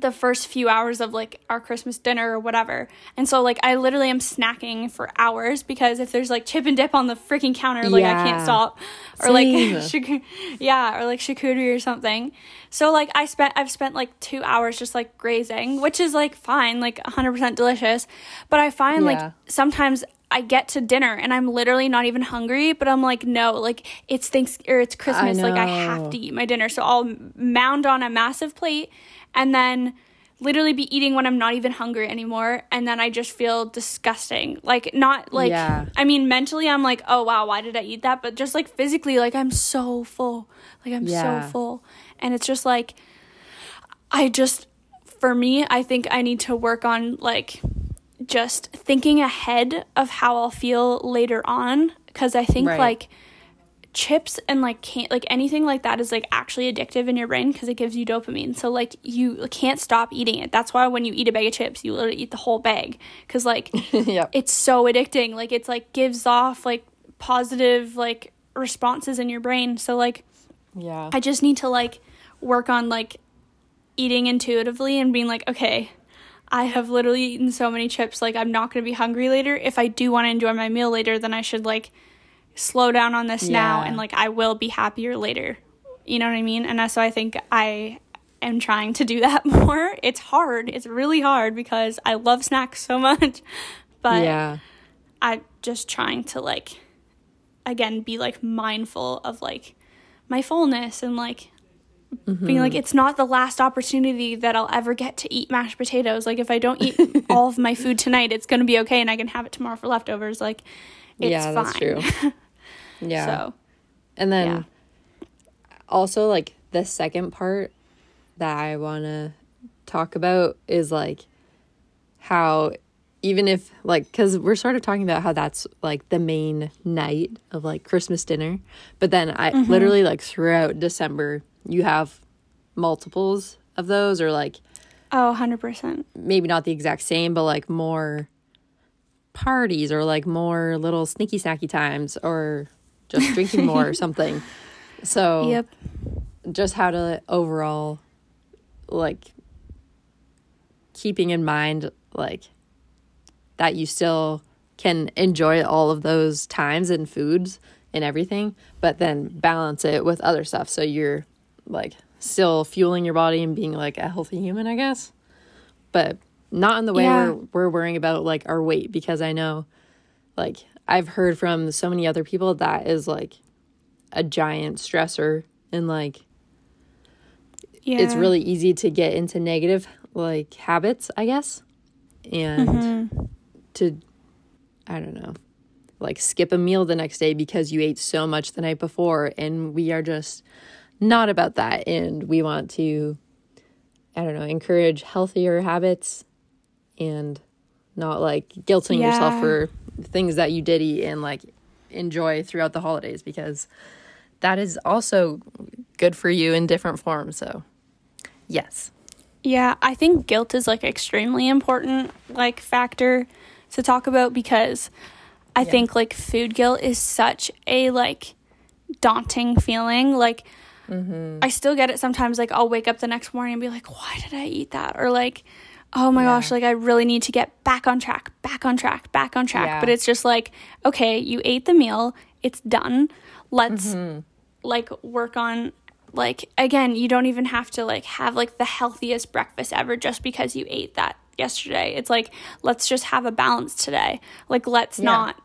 the 0.00 0.12
first 0.12 0.46
few 0.46 0.68
hours 0.68 1.00
of 1.00 1.12
like 1.12 1.40
our 1.50 1.60
Christmas 1.60 1.98
dinner 1.98 2.32
or 2.32 2.38
whatever. 2.38 2.88
And 3.16 3.28
so 3.28 3.42
like 3.42 3.58
I 3.62 3.74
literally 3.74 4.10
am 4.10 4.20
snacking 4.20 4.90
for 4.90 5.10
hours 5.16 5.62
because 5.62 5.98
if 5.98 6.12
there's 6.12 6.30
like 6.30 6.46
chip 6.46 6.66
and 6.66 6.76
dip 6.76 6.94
on 6.94 7.06
the 7.06 7.14
freaking 7.14 7.54
counter, 7.54 7.88
like 7.88 8.02
yeah. 8.02 8.20
I 8.20 8.24
can't 8.24 8.42
stop. 8.42 8.78
Or 9.20 9.32
Same. 9.32 9.74
like 9.92 10.22
yeah, 10.60 11.00
or 11.00 11.06
like 11.06 11.20
charcuterie 11.20 11.74
or 11.74 11.78
something. 11.78 12.32
So 12.70 12.92
like 12.92 13.10
I 13.14 13.26
spent 13.26 13.52
I've 13.56 13.70
spent 13.70 13.94
like 13.94 14.18
2 14.20 14.42
hours 14.42 14.78
just 14.78 14.94
like 14.94 15.16
grazing, 15.18 15.80
which 15.80 16.00
is 16.00 16.14
like 16.14 16.34
fine, 16.34 16.80
like 16.80 17.02
100% 17.04 17.54
delicious. 17.54 18.06
But 18.48 18.60
I 18.60 18.70
find 18.70 19.04
yeah. 19.04 19.12
like 19.12 19.32
sometimes 19.48 20.04
I 20.30 20.42
get 20.42 20.68
to 20.68 20.80
dinner 20.80 21.14
and 21.14 21.32
I'm 21.32 21.48
literally 21.48 21.88
not 21.88 22.04
even 22.04 22.20
hungry, 22.20 22.74
but 22.74 22.86
I'm 22.86 23.02
like, 23.02 23.24
no, 23.24 23.52
like 23.52 23.86
it's 24.08 24.28
thanks 24.28 24.58
or 24.68 24.80
it's 24.80 24.94
Christmas, 24.94 25.38
I 25.38 25.42
like 25.42 25.58
I 25.58 25.66
have 25.66 26.10
to 26.10 26.18
eat 26.18 26.34
my 26.34 26.44
dinner. 26.44 26.68
So 26.68 26.82
I'll 26.82 27.14
mound 27.34 27.86
on 27.86 28.02
a 28.02 28.10
massive 28.10 28.54
plate 28.54 28.90
and 29.38 29.54
then 29.54 29.94
literally 30.40 30.72
be 30.72 30.94
eating 30.94 31.14
when 31.14 31.26
I'm 31.26 31.38
not 31.38 31.54
even 31.54 31.72
hungry 31.72 32.08
anymore 32.08 32.62
and 32.70 32.86
then 32.86 33.00
I 33.00 33.08
just 33.08 33.32
feel 33.32 33.64
disgusting. 33.64 34.60
Like 34.62 34.92
not 34.92 35.32
like 35.32 35.50
yeah. 35.50 35.86
I 35.96 36.04
mean 36.04 36.28
mentally 36.28 36.68
I'm 36.68 36.82
like, 36.82 37.02
"Oh 37.08 37.22
wow, 37.22 37.46
why 37.46 37.60
did 37.60 37.76
I 37.76 37.82
eat 37.82 38.02
that?" 38.02 38.20
But 38.20 38.34
just 38.34 38.54
like 38.54 38.68
physically 38.68 39.18
like 39.18 39.34
I'm 39.34 39.50
so 39.50 40.04
full. 40.04 40.50
Like 40.84 40.94
I'm 40.94 41.06
yeah. 41.06 41.46
so 41.46 41.50
full. 41.50 41.84
And 42.18 42.34
it's 42.34 42.46
just 42.46 42.66
like 42.66 42.94
I 44.10 44.28
just 44.28 44.66
for 45.04 45.34
me, 45.34 45.66
I 45.70 45.82
think 45.82 46.06
I 46.10 46.22
need 46.22 46.40
to 46.40 46.54
work 46.54 46.84
on 46.84 47.16
like 47.16 47.60
just 48.26 48.66
thinking 48.72 49.20
ahead 49.20 49.84
of 49.96 50.10
how 50.10 50.36
I'll 50.36 50.50
feel 50.50 50.98
later 50.98 51.42
on 51.44 51.92
because 52.06 52.34
I 52.34 52.44
think 52.44 52.68
right. 52.68 52.78
like 52.78 53.08
chips 53.98 54.38
and 54.46 54.62
like 54.62 54.80
can't 54.80 55.10
like 55.10 55.24
anything 55.28 55.66
like 55.66 55.82
that 55.82 56.00
is 56.00 56.12
like 56.12 56.24
actually 56.30 56.72
addictive 56.72 57.08
in 57.08 57.16
your 57.16 57.26
brain 57.26 57.50
because 57.50 57.68
it 57.68 57.74
gives 57.74 57.96
you 57.96 58.06
dopamine. 58.06 58.56
So 58.56 58.70
like 58.70 58.94
you 59.02 59.48
can't 59.50 59.80
stop 59.80 60.12
eating 60.12 60.38
it. 60.38 60.52
That's 60.52 60.72
why 60.72 60.86
when 60.86 61.04
you 61.04 61.12
eat 61.16 61.26
a 61.26 61.32
bag 61.32 61.48
of 61.48 61.52
chips, 61.52 61.82
you 61.82 61.92
literally 61.92 62.14
eat 62.14 62.30
the 62.30 62.36
whole 62.36 62.60
bag 62.60 62.96
because 63.26 63.44
like 63.44 63.70
yep. 63.92 64.30
it's 64.32 64.52
so 64.52 64.84
addicting. 64.84 65.34
Like 65.34 65.50
it's 65.50 65.68
like 65.68 65.92
gives 65.92 66.26
off 66.26 66.64
like 66.64 66.86
positive 67.18 67.96
like 67.96 68.32
responses 68.54 69.18
in 69.18 69.28
your 69.28 69.40
brain. 69.40 69.78
So 69.78 69.96
like 69.96 70.24
yeah, 70.76 71.10
I 71.12 71.18
just 71.18 71.42
need 71.42 71.56
to 71.56 71.68
like 71.68 71.98
work 72.40 72.70
on 72.70 72.88
like 72.88 73.16
eating 73.96 74.28
intuitively 74.28 75.00
and 75.00 75.12
being 75.12 75.26
like 75.26 75.42
okay. 75.48 75.90
I 76.50 76.64
have 76.64 76.88
literally 76.88 77.24
eaten 77.24 77.50
so 77.50 77.68
many 77.68 77.88
chips, 77.88 78.22
like 78.22 78.36
I'm 78.36 78.52
not 78.52 78.72
gonna 78.72 78.84
be 78.84 78.92
hungry 78.92 79.28
later. 79.28 79.56
If 79.56 79.76
I 79.76 79.88
do 79.88 80.12
want 80.12 80.26
to 80.26 80.30
enjoy 80.30 80.52
my 80.52 80.68
meal 80.68 80.88
later, 80.88 81.18
then 81.18 81.34
I 81.34 81.42
should 81.42 81.66
like 81.66 81.90
slow 82.58 82.92
down 82.92 83.14
on 83.14 83.26
this 83.26 83.44
yeah. 83.44 83.58
now 83.60 83.82
and 83.82 83.96
like 83.96 84.12
I 84.14 84.28
will 84.28 84.54
be 84.54 84.68
happier 84.68 85.16
later. 85.16 85.58
You 86.04 86.18
know 86.18 86.26
what 86.26 86.36
I 86.36 86.42
mean? 86.42 86.64
And 86.64 86.90
so 86.90 87.00
I 87.00 87.10
think 87.10 87.38
I 87.52 87.98
am 88.42 88.60
trying 88.60 88.92
to 88.94 89.04
do 89.04 89.20
that 89.22 89.44
more. 89.44 89.96
It's 90.02 90.20
hard. 90.20 90.68
It's 90.68 90.86
really 90.86 91.20
hard 91.20 91.54
because 91.54 91.98
I 92.04 92.14
love 92.14 92.44
snacks 92.44 92.84
so 92.84 92.98
much. 92.98 93.42
But 94.02 94.22
yeah. 94.22 94.58
I'm 95.20 95.42
just 95.62 95.88
trying 95.88 96.24
to 96.24 96.40
like 96.40 96.80
again 97.66 98.00
be 98.00 98.18
like 98.18 98.42
mindful 98.42 99.18
of 99.18 99.42
like 99.42 99.74
my 100.28 100.40
fullness 100.40 101.02
and 101.02 101.16
like 101.16 101.50
mm-hmm. 102.26 102.46
being 102.46 102.60
like 102.60 102.74
it's 102.74 102.94
not 102.94 103.16
the 103.16 103.24
last 103.24 103.60
opportunity 103.60 104.34
that 104.36 104.54
I'll 104.56 104.70
ever 104.72 104.94
get 104.94 105.16
to 105.18 105.34
eat 105.34 105.50
mashed 105.50 105.78
potatoes. 105.78 106.26
Like 106.26 106.38
if 106.38 106.50
I 106.50 106.58
don't 106.58 106.80
eat 106.80 107.26
all 107.30 107.48
of 107.48 107.58
my 107.58 107.74
food 107.74 107.98
tonight, 107.98 108.32
it's 108.32 108.46
going 108.46 108.60
to 108.60 108.66
be 108.66 108.78
okay 108.80 109.00
and 109.00 109.10
I 109.10 109.16
can 109.16 109.28
have 109.28 109.46
it 109.46 109.52
tomorrow 109.52 109.76
for 109.76 109.88
leftovers. 109.88 110.40
Like 110.40 110.62
it's 111.18 111.30
yeah, 111.30 111.52
fine. 111.52 111.54
That's 111.54 111.78
true. 111.78 112.32
Yeah. 113.00 113.26
So, 113.26 113.54
and 114.16 114.32
then 114.32 114.46
yeah. 114.46 114.62
also 115.88 116.28
like 116.28 116.54
the 116.72 116.84
second 116.84 117.30
part 117.30 117.72
that 118.38 118.56
I 118.56 118.76
want 118.76 119.04
to 119.04 119.32
talk 119.86 120.14
about 120.14 120.56
is 120.66 120.92
like 120.92 121.26
how 122.18 122.72
even 123.22 123.48
if 123.48 123.70
like 123.84 124.12
cuz 124.12 124.38
we're 124.38 124.54
sort 124.54 124.76
of 124.76 124.82
talking 124.82 125.02
about 125.02 125.22
how 125.22 125.32
that's 125.32 125.66
like 125.82 126.08
the 126.08 126.18
main 126.18 126.70
night 126.84 127.32
of 127.50 127.64
like 127.64 127.84
Christmas 127.84 128.24
dinner, 128.24 128.58
but 128.98 129.10
then 129.10 129.30
I 129.30 129.50
mm-hmm. 129.50 129.70
literally 129.70 130.02
like 130.02 130.20
throughout 130.20 130.78
December 130.78 131.42
you 131.66 131.82
have 131.82 132.20
multiples 132.74 133.58
of 133.76 133.86
those 133.86 134.20
or 134.20 134.30
like 134.30 134.56
oh 135.10 135.36
100% 135.38 136.04
maybe 136.14 136.48
not 136.48 136.64
the 136.64 136.72
exact 136.72 137.02
same 137.02 137.34
but 137.34 137.44
like 137.44 137.68
more 137.68 138.28
parties 139.32 139.90
or 139.92 140.04
like 140.04 140.26
more 140.26 140.76
little 140.78 141.06
sneaky 141.06 141.38
snacky 141.38 141.68
times 141.68 142.16
or 142.22 142.68
just 143.08 143.32
drinking 143.34 143.64
more 143.66 143.88
or 143.88 143.94
something. 144.04 144.42
So 145.02 145.48
Yep. 145.50 145.66
just 146.52 146.74
how 146.74 146.90
to 146.90 147.22
overall 147.28 148.00
like 148.88 149.32
keeping 150.94 151.30
in 151.30 151.44
mind 151.44 151.90
like 152.14 152.44
that 153.58 153.74
you 153.74 153.86
still 153.86 154.42
can 154.76 155.10
enjoy 155.16 155.62
all 155.62 155.90
of 155.90 156.02
those 156.02 156.46
times 156.46 156.90
and 156.90 157.08
foods 157.08 157.60
and 157.92 158.02
everything 158.02 158.54
but 158.80 158.98
then 158.98 159.28
balance 159.28 159.84
it 159.84 160.04
with 160.04 160.20
other 160.22 160.42
stuff 160.44 160.68
so 160.68 160.82
you're 160.82 161.24
like 161.66 161.94
still 162.18 162.64
fueling 162.64 163.04
your 163.04 163.14
body 163.14 163.42
and 163.42 163.54
being 163.54 163.72
like 163.72 163.98
a 163.98 164.08
healthy 164.08 164.40
human 164.40 164.66
i 164.66 164.74
guess 164.74 165.12
but 165.92 166.16
not 166.50 166.78
in 166.78 166.86
the 166.86 166.92
way 166.94 167.04
Yeah. 167.04 167.30
we're, 167.30 167.34
we're 167.52 167.68
worrying 167.68 167.96
about 167.96 168.24
like 168.24 168.42
our 168.46 168.62
weight 168.62 168.90
because 168.90 169.20
i 169.22 169.32
know 169.32 169.66
like 170.36 170.64
i've 170.88 171.08
heard 171.08 171.38
from 171.38 171.70
so 171.70 171.88
many 171.90 172.06
other 172.06 172.24
people 172.24 172.54
that 172.54 172.86
is 172.86 173.06
like 173.06 173.34
a 174.12 174.22
giant 174.24 174.78
stressor 174.78 175.44
and 175.70 175.86
like 175.86 176.24
Yeah. 177.82 177.98
it's 178.00 178.14
really 178.14 178.40
easy 178.40 178.74
to 178.74 178.90
get 178.90 179.12
into 179.14 179.38
negative 179.40 179.86
like 180.14 180.54
habits, 180.54 181.10
I 181.16 181.26
guess. 181.26 181.62
And 182.32 182.68
Mm-hmm. 182.68 183.24
to 183.74 184.00
I 184.86 185.00
don't 185.00 185.14
know, 185.14 185.34
like 186.00 186.18
skip 186.18 186.52
a 186.52 186.58
meal 186.58 186.84
the 186.84 186.96
next 186.96 187.18
day 187.18 187.34
because 187.34 187.70
you 187.72 187.80
ate 187.80 187.98
so 187.98 188.26
much 188.26 188.52
the 188.52 188.62
night 188.62 188.78
before 188.78 189.32
and 189.38 189.74
we 189.74 189.92
are 189.92 190.02
just 190.02 190.42
not 191.00 191.28
about 191.28 191.54
that 191.56 191.86
and 191.86 192.24
we 192.24 192.42
want 192.42 192.70
to 192.72 193.16
I 194.16 194.24
don't 194.24 194.34
know, 194.34 194.42
encourage 194.42 195.02
healthier 195.02 195.60
habits 195.60 196.24
and 196.98 197.40
not 197.94 198.20
like 198.20 198.48
guilting 198.50 199.00
yourself 199.02 199.38
for 199.40 199.70
things 200.02 200.36
that 200.36 200.52
you 200.52 200.62
did 200.62 200.82
eat 200.82 201.04
and 201.04 201.22
like 201.22 201.42
enjoy 201.90 202.42
throughout 202.42 202.72
the 202.72 202.80
holidays 202.80 203.22
because 203.22 203.66
that 204.40 204.58
is 204.58 204.78
also 204.84 205.40
good 205.96 206.16
for 206.16 206.30
you 206.30 206.52
in 206.52 206.66
different 206.66 206.98
forms. 207.00 207.36
So, 207.36 207.62
yes. 208.46 208.92
Yeah, 209.42 209.76
I 209.82 209.94
think 209.94 210.26
guilt 210.26 210.54
is 210.54 210.66
like 210.66 210.84
extremely 210.84 211.48
important 211.48 212.10
like 212.28 212.60
factor 212.60 213.26
to 213.72 213.82
talk 213.82 214.06
about 214.06 214.32
because 214.32 214.90
I 215.54 215.64
think 215.64 215.94
like 215.94 216.14
food 216.14 216.54
guilt 216.54 216.80
is 216.82 216.98
such 216.98 217.50
a 217.66 217.90
like 217.90 218.34
daunting 219.00 219.58
feeling. 219.58 220.16
Like 220.16 220.46
mm-hmm. 220.88 221.38
I 221.42 221.48
still 221.48 221.74
get 221.74 221.90
it 221.90 221.98
sometimes 221.98 222.38
like 222.38 222.52
I'll 222.52 222.68
wake 222.68 222.88
up 222.88 222.98
the 222.98 223.08
next 223.08 223.34
morning 223.34 223.54
and 223.54 223.60
be 223.60 223.68
like, 223.68 223.90
"Why 223.90 224.18
did 224.22 224.34
I 224.34 224.44
eat 224.44 224.70
that?" 224.70 224.96
or 224.98 225.10
like, 225.10 225.44
"Oh 225.92 226.12
my 226.12 226.24
gosh, 226.24 226.50
like 226.50 226.64
I 226.64 226.70
really 226.70 227.04
need 227.04 227.22
to 227.22 227.32
get 227.32 227.62
back 227.64 227.86
on 227.86 228.00
track, 228.00 228.32
back 228.42 228.64
on 228.64 228.76
track, 228.76 229.10
back 229.12 229.36
on 229.36 229.46
track." 229.46 229.66
Yeah. 229.66 229.80
But 229.80 229.88
it's 229.88 230.06
just 230.06 230.24
like, 230.24 230.50
"Okay, 230.84 231.18
you 231.18 231.40
ate 231.44 231.64
the 231.64 231.74
meal. 231.74 232.14
It's 232.42 232.60
done. 232.60 233.08
Let's 233.50 233.94
mm-hmm. 233.94 234.20
like 234.62 234.90
work 235.02 235.36
on 235.36 235.72
like 236.12 236.48
again 236.56 236.96
you 236.96 237.08
don't 237.08 237.26
even 237.26 237.46
have 237.46 237.70
to 237.70 237.84
like 237.84 238.04
have 238.04 238.34
like 238.34 238.58
the 238.58 238.64
healthiest 238.64 239.32
breakfast 239.32 239.72
ever 239.72 239.96
just 239.96 240.22
because 240.22 240.56
you 240.56 240.64
ate 240.68 240.94
that 240.94 241.16
yesterday 241.36 241.94
it's 241.94 242.10
like 242.10 242.32
let's 242.62 242.88
just 242.88 243.04
have 243.04 243.26
a 243.26 243.30
balance 243.30 243.74
today 243.74 244.20
like 244.48 244.66
let's 244.66 244.98
not 244.98 245.40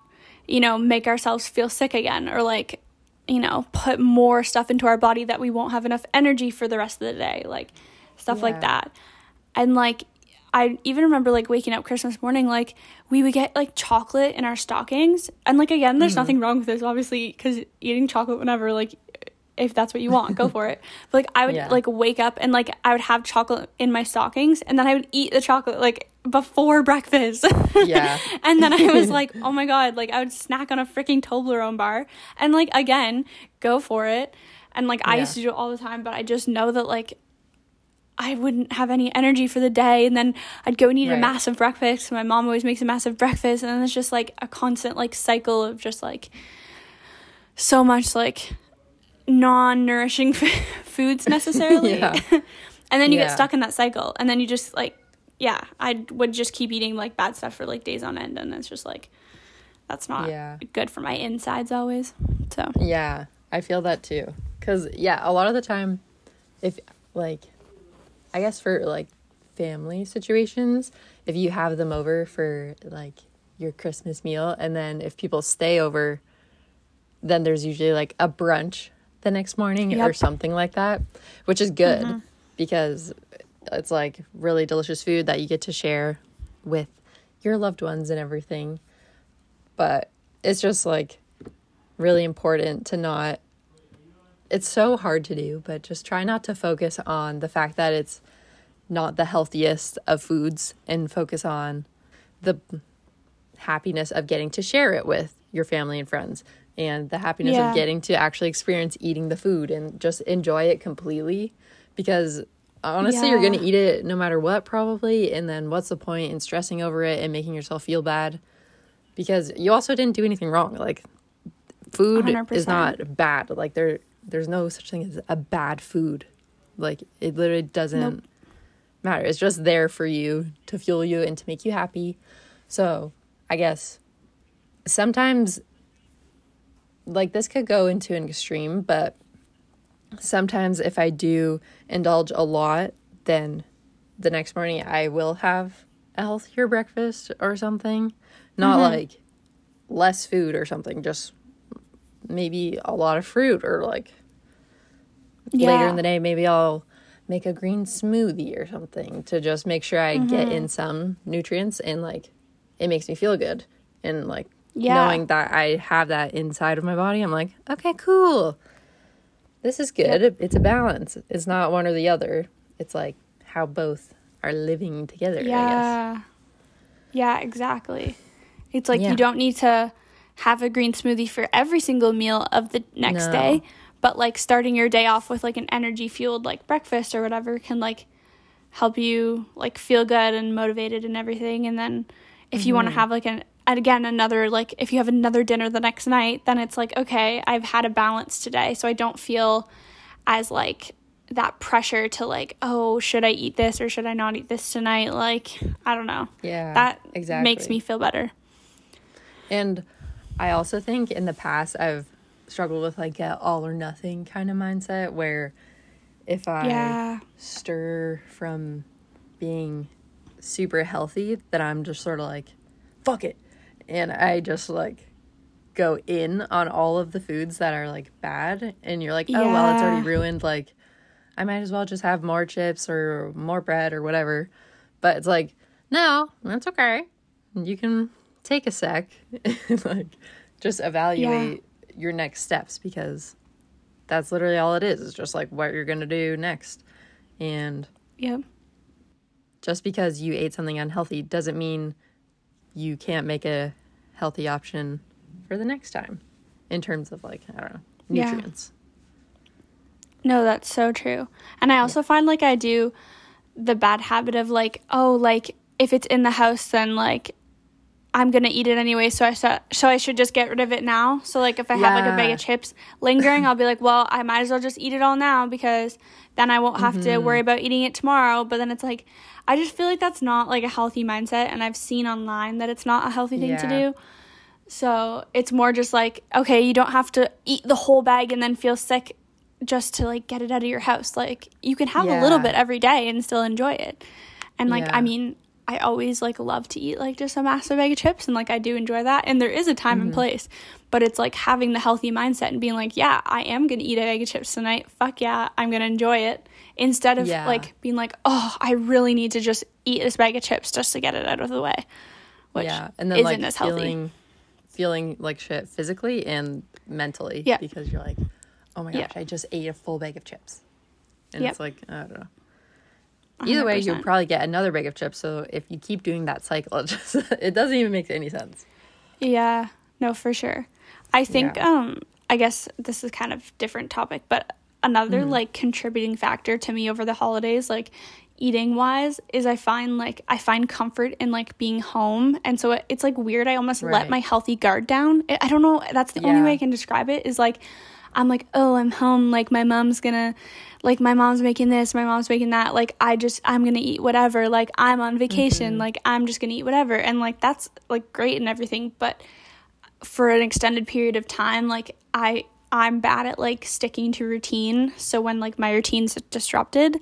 you 0.48 0.60
know 0.60 0.78
make 0.78 1.08
ourselves 1.08 1.48
feel 1.48 1.70
sick 1.70 1.94
again 1.94 2.30
or 2.30 2.42
like 2.42 2.82
you 3.28 3.40
know 3.40 3.66
put 3.72 4.00
more 4.00 4.44
stuff 4.44 4.72
into 4.72 4.88
our 4.88 4.98
body 4.98 5.24
that 5.24 5.40
we 5.40 5.50
won't 5.50 5.72
have 5.72 5.86
enough 5.86 6.06
energy 6.14 6.50
for 6.50 6.68
the 6.68 6.78
rest 6.78 7.02
of 7.02 7.08
the 7.08 7.20
day 7.20 7.44
like 7.46 7.70
stuff 8.18 8.38
Yeah. 8.38 8.44
like 8.44 8.62
that 8.62 8.92
and 9.56 9.76
like 9.76 10.04
I 10.54 10.78
even 10.84 11.06
remember 11.06 11.32
like 11.32 11.50
waking 11.50 11.74
up 11.74 11.84
Christmas 11.84 12.22
morning, 12.22 12.48
like 12.48 12.76
we 13.10 13.24
would 13.24 13.34
get 13.34 13.56
like 13.56 13.72
chocolate 13.76 14.36
in 14.36 14.46
our 14.46 14.56
stockings. 14.56 15.30
And 15.46 15.58
like, 15.58 15.72
again, 15.72 16.00
there's 16.00 16.12
mm-hmm. 16.12 16.20
nothing 16.22 16.40
wrong 16.40 16.58
with 16.60 16.68
this, 16.68 16.84
obviously, 16.84 17.32
because 17.32 17.60
eating 17.82 18.08
chocolate 18.08 18.38
whenever, 18.40 18.72
like, 18.72 18.94
if 19.58 19.74
that's 19.74 19.94
what 19.94 20.02
you 20.02 20.12
want, 20.12 20.36
go 20.36 20.50
for 20.50 20.68
it. 20.68 20.82
But 21.12 21.18
like, 21.20 21.32
I 21.36 21.46
would 21.46 21.56
Yeah. 21.56 21.68
like 21.70 21.86
wake 21.88 22.20
up 22.20 22.38
and 22.42 22.52
like 22.52 22.76
I 22.84 22.92
would 22.92 23.02
have 23.02 23.24
chocolate 23.24 23.70
in 23.78 23.92
my 23.92 24.04
stockings 24.04 24.62
and 24.64 24.78
then 24.80 24.88
I 24.88 24.94
would 24.96 25.08
eat 25.12 25.32
the 25.32 25.42
chocolate 25.42 25.80
like 25.80 26.10
before 26.30 26.84
breakfast. 26.84 27.46
Yeah. 27.76 28.18
and 28.44 28.62
then 28.64 28.74
I 28.74 28.94
was 28.94 29.10
like, 29.10 29.32
oh 29.42 29.52
my 29.52 29.66
God, 29.66 29.96
like 29.96 30.12
I 30.12 30.20
would 30.20 30.32
snack 30.32 30.72
on 30.72 30.80
a 30.80 30.86
freaking 30.86 31.22
Toblerone 31.22 31.78
bar. 31.78 32.06
And 32.38 32.54
like, 32.54 32.70
again, 32.74 33.26
go 33.60 33.80
for 33.80 34.08
it. 34.08 34.34
And 34.72 34.88
like, 34.88 35.02
I 35.06 35.16
Yeah. 35.16 35.22
used 35.22 35.34
to 35.36 35.42
do 35.42 35.50
it 35.50 35.54
all 35.56 35.70
the 35.70 35.78
time, 35.78 36.02
but 36.04 36.14
I 36.14 36.24
just 36.24 36.48
know 36.48 36.72
that 36.72 36.88
like 36.88 37.14
I 38.18 38.36
wouldn't 38.36 38.74
have 38.74 38.90
any 38.92 39.14
energy 39.16 39.48
for 39.48 39.60
the 39.60 39.70
day. 39.70 40.06
And 40.06 40.16
then 40.16 40.36
I'd 40.66 40.78
go 40.78 40.90
and 40.90 41.00
eat 41.00 41.10
a 41.10 41.18
massive 41.18 41.58
breakfast. 41.58 42.12
My 42.12 42.24
mom 42.24 42.46
always 42.46 42.64
makes 42.64 42.82
a 42.82 42.86
massive 42.86 43.18
breakfast. 43.18 43.64
And 43.64 43.72
then 43.72 43.82
it's 43.82 43.94
just 43.94 44.12
like 44.12 44.34
a 44.42 44.48
constant 44.48 44.96
like 44.96 45.16
cycle 45.16 45.64
of 45.64 45.80
just 45.80 46.04
like 46.04 46.30
so 47.56 47.84
much 47.84 48.16
like 48.16 48.54
non 49.28 49.86
nourishing 49.86 50.34
foods 50.84 51.28
necessarily. 51.28 51.94
Yeah. 52.00 52.20
and 52.92 53.02
then 53.02 53.12
you 53.12 53.18
get 53.18 53.32
stuck 53.32 53.54
in 53.54 53.62
that 53.62 53.74
cycle. 53.74 54.16
And 54.20 54.30
then 54.30 54.40
you 54.40 54.46
just 54.48 54.76
like, 54.76 54.98
yeah, 55.40 55.62
I 55.80 56.06
would 56.12 56.34
just 56.34 56.54
keep 56.54 56.72
eating 56.72 56.96
like 56.96 57.18
bad 57.18 57.36
stuff 57.36 57.56
for 57.56 57.66
like 57.66 57.84
days 57.84 58.04
on 58.04 58.18
end. 58.18 58.38
And 58.38 58.54
it's 58.54 58.70
just 58.70 58.86
like, 58.86 59.10
that's 59.90 60.08
not 60.08 60.30
Yeah. 60.30 60.58
good 60.74 60.90
for 60.92 61.02
my 61.02 61.14
insides 61.14 61.72
always. 61.72 62.14
So, 62.52 62.72
Yeah, 62.80 63.26
I 63.52 63.62
feel 63.62 63.82
that 63.82 64.04
too. 64.04 64.34
Cause 64.62 64.88
yeah, 64.94 65.20
a 65.24 65.34
lot 65.34 65.48
of 65.48 65.54
the 65.56 65.62
time, 65.62 66.00
if 66.62 66.80
like, 67.14 67.42
I 68.34 68.40
guess 68.40 68.60
for 68.60 68.86
like 68.86 69.08
family 69.56 70.06
situations, 70.06 70.92
if 71.26 71.36
you 71.36 71.52
have 71.52 71.78
them 71.78 71.92
over 71.92 72.26
for 72.26 72.76
like 72.84 73.16
your 73.58 73.72
Christmas 73.72 74.24
meal, 74.24 74.50
and 74.58 74.76
then 74.76 75.02
if 75.02 75.16
people 75.18 75.42
stay 75.42 75.80
over, 75.80 76.20
then 77.22 77.44
there's 77.44 77.66
usually 77.66 77.94
like 77.94 78.16
a 78.20 78.28
brunch 78.28 78.90
the 79.22 79.32
next 79.32 79.58
morning 79.58 80.02
or 80.02 80.14
something 80.14 80.54
like 80.54 80.74
that, 80.74 81.02
which 81.46 81.62
is 81.62 81.72
good 81.72 82.06
mm-hmm. 82.06 82.20
because 82.58 83.14
it's 83.72 83.92
like 83.92 84.20
really 84.34 84.66
delicious 84.66 85.04
food 85.04 85.28
that 85.28 85.40
you 85.40 85.48
get 85.48 85.62
to 85.62 85.72
share 85.72 86.20
with 86.66 86.88
your 87.42 87.58
loved 87.58 87.82
ones 87.82 88.10
and 88.10 88.20
everything. 88.20 88.80
But 89.76 90.10
it's 90.44 90.62
just 90.62 90.86
like 90.86 91.20
really 91.98 92.24
important 92.24 92.88
to 92.88 92.98
not 92.98 93.40
it's 94.50 94.68
so 94.68 94.98
hard 94.98 95.24
to 95.26 95.36
do, 95.36 95.62
but 95.66 95.82
just 95.82 96.06
try 96.06 96.24
not 96.24 96.44
to 96.46 96.56
focus 96.56 97.00
on 97.06 97.40
the 97.40 97.50
fact 97.50 97.76
that 97.78 97.94
it's 97.94 98.22
not 98.90 99.16
the 99.16 99.26
healthiest 99.26 99.98
of 100.06 100.22
foods 100.22 100.74
and 100.88 101.12
focus 101.12 101.44
on 101.46 101.86
the 102.42 102.60
happiness 103.58 104.12
of 104.12 104.28
getting 104.28 104.50
to 104.52 104.62
share 104.62 104.94
it 104.94 105.06
with 105.06 105.36
your 105.52 105.64
family 105.64 105.98
and 106.00 106.08
friends 106.10 106.44
and 106.78 107.10
the 107.10 107.20
happiness 107.20 107.56
Yeah. 107.56 107.70
of 107.70 107.74
getting 107.74 108.02
to 108.02 108.14
actually 108.14 108.50
experience 108.50 108.98
eating 109.00 109.30
the 109.30 109.38
food 109.38 109.72
and 109.72 110.00
just 110.00 110.22
enjoy 110.22 110.64
it 110.64 110.80
completely 110.82 111.54
because 111.96 112.44
honestly 112.84 113.30
you're 113.30 113.40
going 113.40 113.54
to 113.54 113.62
eat 113.62 113.76
it 113.76 114.04
no 114.04 114.16
matter 114.16 114.40
what 114.40 114.66
probably 114.66 115.32
and 115.32 115.48
then 115.48 115.70
what's 115.70 115.88
the 115.90 115.96
point 115.96 116.32
in 116.34 116.40
stressing 116.42 116.82
over 116.82 117.04
it 117.04 117.24
and 117.24 117.32
making 117.32 117.54
yourself 117.54 117.84
feel 117.84 118.02
bad 118.02 118.40
because 119.16 119.52
you 119.56 119.72
also 119.72 119.96
didn't 119.96 120.16
do 120.16 120.26
anything 120.26 120.50
wrong 120.50 120.74
like 120.76 121.04
food 121.92 122.28
is 122.52 122.66
100%. 122.66 122.68
not 122.68 123.16
bad 123.16 123.50
like 123.52 123.74
there 123.76 124.00
there's 124.26 124.48
no 124.48 124.70
such 124.70 124.90
thing 124.90 125.04
as 125.04 125.20
a 125.28 125.36
bad 125.36 125.82
food. 125.82 126.26
Like 126.78 127.04
it 127.22 127.36
literally 127.36 127.62
doesn't 127.62 128.00
Nope. 128.00 128.24
matter. 129.04 129.26
It's 129.26 129.40
just 129.40 129.64
there 129.64 129.90
for 129.90 130.06
you 130.06 130.48
to 130.68 130.80
fuel 130.80 131.06
you 131.06 131.22
and 131.22 131.38
to 131.38 131.44
make 131.48 131.66
you 131.66 131.72
happy. 131.72 132.18
So 132.68 133.12
i 133.50 133.56
guess 133.58 134.00
sometimes 134.88 135.60
like 137.06 137.34
this 137.34 137.50
could 137.50 137.68
go 137.68 137.88
into 137.88 138.16
an 138.16 138.28
extreme 138.28 138.82
but 138.82 139.18
sometimes 140.18 140.80
if 140.80 140.98
i 140.98 141.10
do 141.10 141.60
indulge 141.90 142.32
a 142.34 142.44
lot 142.44 142.94
then 143.26 143.64
the 144.18 144.32
next 144.32 144.56
morning 144.56 144.82
i 144.88 145.10
will 145.10 145.36
have 145.36 145.84
a 146.16 146.22
healthier 146.22 146.68
breakfast 146.68 147.32
or 147.40 147.56
something. 147.56 148.14
Not 148.58 148.80
mm-hmm. 148.80 148.94
like 148.94 149.22
less 149.90 150.26
food 150.26 150.56
or 150.56 150.66
something 150.66 151.04
just 151.04 151.34
maybe 152.28 152.80
a 152.86 152.94
lot 152.94 153.18
of 153.18 153.26
fruit 153.26 153.64
or 153.64 153.84
like 153.84 154.12
later 155.54 155.88
in 155.88 155.96
the 155.96 156.04
day 156.04 156.20
maybe 156.20 156.48
i'll 156.48 156.86
make 157.28 157.46
a 157.46 157.54
green 157.54 157.86
smoothie 157.86 158.58
or 158.58 158.66
something 158.68 159.24
to 159.24 159.40
just 159.40 159.66
make 159.68 159.84
sure 159.84 160.00
i 160.00 160.18
get 160.18 160.48
Mm-hmm. 160.48 160.56
in 160.56 160.68
some 160.68 161.18
nutrients 161.26 161.80
and 161.80 162.02
like 162.02 162.32
it 162.80 162.88
makes 162.88 163.08
me 163.08 163.16
feel 163.16 163.38
good 163.38 163.66
and 164.04 164.28
like 164.28 164.48
Yeah. 164.74 164.96
knowing 164.96 165.28
that 165.28 165.52
i 165.54 165.76
have 165.76 166.08
that 166.08 166.34
inside 166.34 166.78
of 166.78 166.84
my 166.84 166.96
body 166.96 167.22
i'm 167.22 167.32
like 167.32 167.52
okay 167.70 167.94
cool 167.94 168.58
this 169.62 169.80
is 169.80 169.92
good 169.92 170.36
it's 170.40 170.56
a 170.56 170.60
balance 170.60 171.18
it's 171.30 171.48
not 171.48 171.72
one 171.72 171.86
or 171.88 171.94
the 171.94 172.10
other 172.10 172.48
it's 172.80 172.96
like 172.96 173.16
how 173.44 173.66
both 173.66 174.14
are 174.42 174.52
living 174.54 175.06
together 175.08 175.40
i 175.40 175.42
guess 175.44 175.48
Yeah. 175.50 176.22
Yeah, 177.16 177.40
exactly. 177.42 178.18
It's 178.72 178.90
like 178.90 179.00
Yeah. 179.02 179.12
you 179.12 179.16
don't 179.16 179.38
need 179.38 179.56
to 179.58 179.94
have 180.36 180.62
a 180.62 180.70
green 180.70 180.94
smoothie 180.94 181.30
for 181.30 181.48
every 181.54 181.80
single 181.80 182.14
meal 182.14 182.48
of 182.52 182.70
the 182.70 182.84
next 182.96 183.28
No. 183.28 183.32
day, 183.32 183.64
but 184.02 184.18
like 184.18 184.38
starting 184.38 184.76
your 184.76 184.90
day 184.90 185.06
off 185.06 185.30
with 185.30 185.44
like 185.44 185.58
an 185.58 185.68
energy 185.72 186.08
fueled 186.08 186.44
like 186.46 186.66
breakfast 186.68 187.14
or 187.16 187.22
whatever 187.22 187.60
can 187.60 187.80
like 187.80 188.06
help 188.72 188.98
you 188.98 189.46
like 189.56 189.78
feel 189.78 190.04
good 190.04 190.34
and 190.34 190.56
motivated 190.56 191.06
and 191.06 191.16
everything 191.16 191.68
and 191.68 191.78
then 191.78 192.06
if 192.52 192.66
you 192.66 192.74
want 192.74 192.88
to 192.88 192.90
mm-hmm. 192.90 193.00
have 193.00 193.12
like 193.12 193.26
an 193.28 193.44
and 193.68 193.78
again 193.78 194.04
another 194.04 194.50
like 194.50 194.74
if 194.80 194.92
you 194.92 194.98
have 194.98 195.08
another 195.08 195.44
dinner 195.44 195.70
the 195.70 195.80
next 195.80 196.08
night 196.08 196.44
then 196.46 196.58
it's 196.58 196.76
like 196.76 196.92
okay 196.98 197.44
i've 197.46 197.64
had 197.64 197.86
a 197.86 197.90
balance 197.90 198.44
today 198.44 198.74
so 198.74 198.88
i 198.88 198.94
don't 198.94 199.20
feel 199.20 199.70
as 200.26 200.50
like 200.50 200.96
that 201.30 201.60
pressure 201.60 202.10
to 202.10 202.26
like 202.26 202.58
oh 202.64 203.00
should 203.00 203.24
i 203.24 203.30
eat 203.30 203.56
this 203.58 203.80
or 203.80 203.88
should 203.90 204.08
i 204.08 204.14
not 204.14 204.36
eat 204.36 204.50
this 204.50 204.74
tonight 204.74 205.14
like 205.14 205.60
i 205.86 205.94
don't 205.94 206.08
know 206.08 206.28
Yeah. 206.42 206.74
that 206.74 207.00
exactly. 207.14 207.44
makes 207.44 207.70
me 207.70 207.80
feel 207.80 208.00
better 208.00 208.32
And 209.52 209.84
I 210.40 210.52
also 210.52 210.80
think 210.80 211.12
in 211.12 211.26
the 211.26 211.34
past 211.34 211.76
I've 211.80 212.08
struggled 212.48 212.82
with 212.82 212.98
like 212.98 213.20
a 213.20 213.38
all 213.40 213.66
or 213.66 213.74
nothing 213.74 214.26
kind 214.26 214.52
of 214.52 214.58
mindset 214.58 215.14
where 215.14 215.54
if 216.28 216.48
I 216.48 216.68
yeah 216.68 217.20
stir 217.38 218.22
from 218.28 218.84
being 219.40 219.88
super 220.40 220.84
healthy, 220.84 221.38
that 221.52 221.62
I'm 221.62 221.84
just 221.84 222.02
sort 222.02 222.20
of 222.20 222.26
like, 222.28 222.48
fuck 223.04 223.24
it. 223.24 223.38
And 223.88 224.12
I 224.12 224.40
just 224.40 224.70
like 224.70 225.08
go 225.74 225.98
in 226.06 226.42
on 226.42 226.68
all 226.68 226.98
of 226.98 227.12
the 227.12 227.20
foods 227.20 227.58
that 227.58 227.74
are 227.74 227.90
like 227.90 228.12
bad. 228.22 228.76
And 228.84 229.02
you're 229.02 229.14
like, 229.14 229.30
oh, 229.30 229.34
well, 229.34 229.74
it's 229.74 229.82
already 229.82 230.06
ruined. 230.06 230.44
Like, 230.44 230.74
I 231.38 231.44
might 231.46 231.60
as 231.60 231.72
well 231.72 231.86
just 231.86 232.04
have 232.04 232.24
more 232.24 232.46
chips 232.46 232.90
or 232.90 233.32
more 233.36 233.62
bread 233.62 233.94
or 233.94 234.02
whatever. 234.02 234.50
But 235.02 235.18
it's 235.18 235.28
like, 235.28 235.56
no, 235.90 236.30
that's 236.44 236.68
okay. 236.68 237.04
You 237.56 237.78
can 237.78 238.10
take 238.44 238.68
a 238.68 238.72
sec 238.72 239.10
and 239.46 239.86
like 239.86 240.08
just 240.62 240.80
evaluate 240.80 241.64
your 241.96 242.12
next 242.12 242.42
steps 242.42 242.78
because 242.78 243.36
that's 244.08 244.32
literally 244.32 244.58
all 244.58 244.76
it 244.76 244.84
is. 244.84 245.02
It's 245.02 245.14
just 245.14 245.34
like 245.34 245.50
what 245.50 245.74
you're 245.74 245.86
going 245.86 246.00
to 246.02 246.06
do 246.06 246.36
next. 246.38 246.84
And 247.40 247.88
yeah. 248.18 248.38
just 249.62 249.84
because 249.84 250.22
you 250.22 250.34
ate 250.34 250.54
something 250.54 250.78
unhealthy 250.78 251.22
doesn't 251.22 251.58
mean 251.58 251.96
you 252.74 252.98
can't 252.98 253.26
make 253.28 253.46
a 253.46 253.74
healthy 254.14 254.48
option 254.48 255.00
for 255.48 255.58
the 255.58 255.66
next 255.66 255.92
time 255.92 256.20
in 256.70 256.82
terms 256.82 257.12
of 257.12 257.24
like, 257.24 257.42
I 257.56 257.62
don't 257.62 257.74
know, 257.74 257.80
Yeah. 258.10 258.32
nutrients. 258.32 258.72
No, 260.24 260.44
that's 260.44 260.74
so 260.74 260.92
true. 260.92 261.28
And 261.62 261.72
I 261.72 261.80
also 261.80 262.02
find 262.02 262.26
like 262.26 262.44
I 262.44 262.56
do 262.56 262.94
the 263.56 263.76
bad 263.76 264.02
habit 264.02 264.36
of 264.36 264.50
like, 264.50 264.82
oh, 264.90 265.16
like 265.16 265.56
if 265.78 265.92
it's 265.94 266.08
in 266.08 266.24
the 266.24 266.32
house, 266.32 266.68
then 266.68 266.96
like 266.96 267.36
I'm 268.14 268.30
gonna 268.30 268.50
eat 268.52 268.68
it 268.68 268.78
anyway, 268.78 269.10
so 269.10 269.26
I 269.26 269.34
so, 269.34 269.58
so 269.72 269.88
I 269.88 269.98
should 269.98 270.18
just 270.18 270.34
get 270.34 270.50
rid 270.50 270.60
of 270.60 270.72
it 270.72 270.84
now. 270.84 271.20
So 271.24 271.40
like 271.40 271.58
if 271.60 271.72
I 271.72 271.76
have 271.78 271.96
like 271.96 272.06
a 272.06 272.16
bag 272.16 272.32
of 272.32 272.40
chips 272.40 272.74
lingering, 273.02 273.46
I'll 273.46 273.56
be 273.56 273.66
like, 273.66 273.82
well, 273.82 274.08
I 274.12 274.22
might 274.24 274.42
as 274.42 274.52
well 274.52 274.60
just 274.60 274.78
eat 274.78 274.94
it 274.94 275.02
all 275.02 275.16
now 275.16 275.48
because 275.48 275.98
then 276.36 276.52
I 276.52 276.60
won't 276.60 276.80
have 276.80 277.00
to 277.02 277.10
Mm-hmm. 277.10 277.26
worry 277.26 277.40
about 277.40 277.60
eating 277.60 277.84
it 277.84 277.94
tomorrow. 277.96 278.44
But 278.44 278.58
then 278.58 278.70
it's 278.72 278.84
like 278.84 279.06
I 279.48 279.56
just 279.56 279.76
feel 279.76 279.88
like 279.88 280.00
that's 280.00 280.22
not 280.22 280.48
like 280.48 280.64
a 280.64 280.70
healthy 280.70 281.04
mindset, 281.04 281.48
and 281.52 281.64
I've 281.64 281.76
seen 281.76 282.06
online 282.06 282.60
that 282.60 282.70
it's 282.70 282.86
not 282.86 283.08
a 283.08 283.10
healthy 283.10 283.38
thing 283.40 283.58
to 283.58 283.68
do. 283.68 283.94
So 284.68 285.26
it's 285.34 285.52
more 285.52 285.74
just 285.74 285.94
like, 285.94 286.24
okay, 286.36 286.62
you 286.62 286.74
don't 286.74 286.92
have 286.92 287.12
to 287.14 287.32
eat 287.46 287.64
the 287.66 287.76
whole 287.76 288.02
bag 288.02 288.32
and 288.32 288.42
then 288.42 288.56
feel 288.56 288.76
sick 288.76 289.16
just 289.64 289.94
to 289.96 290.06
like 290.06 290.28
get 290.28 290.42
it 290.42 290.52
out 290.52 290.64
of 290.64 290.70
your 290.70 290.80
house. 290.82 291.16
Like 291.18 291.50
you 291.62 291.76
can 291.76 291.88
have 291.90 292.08
a 292.08 292.14
little 292.14 292.40
bit 292.40 292.54
every 292.56 292.80
day 292.80 293.08
and 293.10 293.24
still 293.24 293.42
enjoy 293.44 293.74
it. 293.74 294.04
And 294.60 294.70
like 294.70 294.86
Yeah. 294.86 294.98
I 294.98 295.02
mean, 295.02 295.36
I 295.68 295.78
always 295.78 296.22
like 296.22 296.40
love 296.40 296.68
to 296.70 296.80
eat 296.80 297.00
like 297.00 297.16
just 297.18 297.38
a 297.38 297.44
massive 297.44 297.78
bag 297.78 297.92
of 297.92 297.98
chips 297.98 298.28
and 298.28 298.36
like 298.36 298.50
I 298.50 298.60
do 298.60 298.76
enjoy 298.76 299.04
that. 299.04 299.24
And 299.28 299.42
there 299.42 299.50
is 299.50 299.68
a 299.68 299.74
time 299.74 299.98
Mm-hmm. 300.00 300.08
and 300.08 300.14
place. 300.14 300.50
But 300.92 301.02
it's 301.04 301.18
like 301.18 301.34
having 301.36 301.74
the 301.74 301.80
healthy 301.80 302.12
mindset 302.12 302.50
and 302.50 302.60
being 302.62 302.74
like, 302.74 302.96
yeah, 302.98 303.22
I 303.26 303.42
am 303.44 303.68
gonna 303.68 303.82
eat 303.84 303.98
a 303.98 304.02
bag 304.02 304.22
of 304.22 304.28
chips 304.28 304.54
tonight. 304.54 304.92
Fuck 304.92 305.22
yeah, 305.22 305.50
I'm 305.58 305.72
gonna 305.72 305.86
enjoy 305.86 306.18
it. 306.18 306.48
Instead 306.76 307.18
of 307.18 307.28
Yeah. 307.28 307.48
like 307.48 307.80
being 307.82 307.96
like, 307.96 308.14
oh, 308.26 308.56
I 308.60 308.74
really 308.74 309.14
need 309.16 309.32
to 309.34 309.40
just 309.40 309.64
eat 309.86 310.02
this 310.04 310.18
bag 310.18 310.36
of 310.36 310.44
chips 310.44 310.72
just 310.72 310.92
to 310.94 311.00
get 311.00 311.16
it 311.16 311.26
out 311.28 311.40
of 311.40 311.50
the 311.50 311.62
way. 311.62 311.76
Which 312.52 312.66
yeah. 312.66 312.90
And 313.00 313.10
then 313.12 313.20
isn't 313.20 313.26
like 313.26 313.40
as 313.44 313.56
healthy. 313.56 313.76
feeling, 313.82 314.12
feeling 314.70 315.16
like 315.20 315.40
shit 315.40 315.70
physically 315.70 316.26
and 316.28 316.64
mentally 316.88 317.42
Yeah. 317.46 317.58
because 317.58 317.92
you're 317.92 318.02
like, 318.04 318.18
oh 318.76 318.84
my 318.84 318.92
gosh, 318.92 319.02
Yeah. 319.02 319.08
I 319.22 319.24
just 319.24 319.46
ate 319.52 319.68
a 319.68 319.74
full 319.74 319.98
bag 320.00 320.18
of 320.18 320.24
chips. 320.26 320.62
And 321.34 321.42
Yep. 321.44 321.52
it's 321.52 321.60
like, 321.60 321.76
I 321.90 321.94
don't 322.02 322.14
know. 322.20 322.28
Either 323.42 323.66
way, 323.66 323.80
you'll 323.80 324.02
probably 324.02 324.26
get 324.26 324.42
another 324.44 324.72
bag 324.72 324.86
of 324.86 324.96
chips. 324.96 325.18
So 325.18 325.46
if 325.52 325.64
you 325.70 325.78
keep 325.78 326.04
doing 326.04 326.26
that 326.26 326.46
cycle, 326.46 326.78
it 326.80 326.86
just 326.88 327.16
it 327.16 327.54
doesn't 327.54 327.76
even 327.76 327.92
make 327.92 328.10
any 328.10 328.30
sense. 328.30 328.66
Yeah, 329.20 329.68
no, 330.00 330.14
for 330.14 330.34
sure. 330.34 330.68
I 331.14 331.26
think 331.26 331.56
Yeah. 331.58 331.68
um 331.70 332.00
I 332.30 332.38
guess 332.38 332.68
this 332.78 333.04
is 333.04 333.12
kind 333.12 333.34
of 333.34 333.56
different 333.58 333.90
topic, 333.92 334.24
but 334.30 334.56
another 334.82 335.22
Mm-hmm. 335.22 335.30
like 335.30 335.54
contributing 335.54 336.16
factor 336.16 336.58
to 336.58 336.72
me 336.74 336.90
over 336.90 337.06
the 337.06 337.14
holidays, 337.14 337.70
like 337.70 337.92
eating 338.38 338.76
wise, 338.76 339.20
is 339.34 339.46
I 339.46 339.56
find 339.58 339.98
like 339.98 340.22
I 340.28 340.38
find 340.38 340.68
comfort 340.68 341.14
in 341.20 341.32
like 341.32 341.58
being 341.58 341.80
home, 341.80 342.40
and 342.46 342.60
so 342.60 342.72
it, 342.72 342.86
it's 342.90 343.04
like 343.04 343.18
weird. 343.18 343.48
I 343.48 343.56
almost 343.56 343.84
let 343.84 344.10
my 344.10 344.20
healthy 344.20 344.56
guard 344.56 344.88
down. 344.88 345.24
I 345.30 345.38
I 345.42 345.48
don't 345.50 345.62
know. 345.62 345.82
That's 345.92 346.14
the 346.14 346.24
only 346.24 346.42
way 346.42 346.54
I 346.54 346.58
can 346.58 346.70
describe 346.70 347.10
it. 347.10 347.26
Is 347.26 347.38
like 347.38 347.60
I'm 348.16 348.28
like, 348.28 348.46
oh, 348.54 348.76
I'm 348.76 348.92
home. 348.92 349.32
Like 349.32 349.52
my 349.52 349.64
mom's 349.64 350.00
gonna, 350.02 350.36
like 350.84 351.00
my 351.00 351.14
mom's 351.14 351.42
making 351.42 351.70
this, 351.70 351.94
my 351.94 352.04
mom's 352.04 352.30
making 352.30 352.52
that. 352.52 352.74
Like 352.74 352.96
I 353.00 353.16
just, 353.16 353.42
I'm 353.46 353.64
gonna 353.66 353.80
eat 353.80 354.02
whatever. 354.02 354.50
Like 354.50 354.70
I'm 354.78 355.02
on 355.02 355.18
vacation. 355.18 355.74
Mm-hmm. 355.74 355.80
Like 355.80 355.98
I'm 356.06 356.26
just 356.26 356.40
gonna 356.40 356.54
eat 356.54 356.64
whatever. 356.64 356.96
And 356.96 357.20
like 357.20 357.40
that's 357.42 357.70
like 357.90 358.12
great 358.14 358.38
and 358.38 358.48
everything, 358.48 358.92
but 359.00 359.22
for 360.04 360.30
an 360.30 360.42
extended 360.42 360.86
period 360.86 361.16
of 361.16 361.26
time 361.26 361.70
like 361.70 361.96
i 362.14 362.44
i'm 362.74 363.00
bad 363.00 363.26
at 363.26 363.40
like 363.40 363.64
sticking 363.64 364.12
to 364.12 364.26
routine 364.26 364.92
so 364.98 365.22
when 365.22 365.40
like 365.40 365.58
my 365.58 365.72
routine's 365.72 366.16
disrupted 366.30 367.00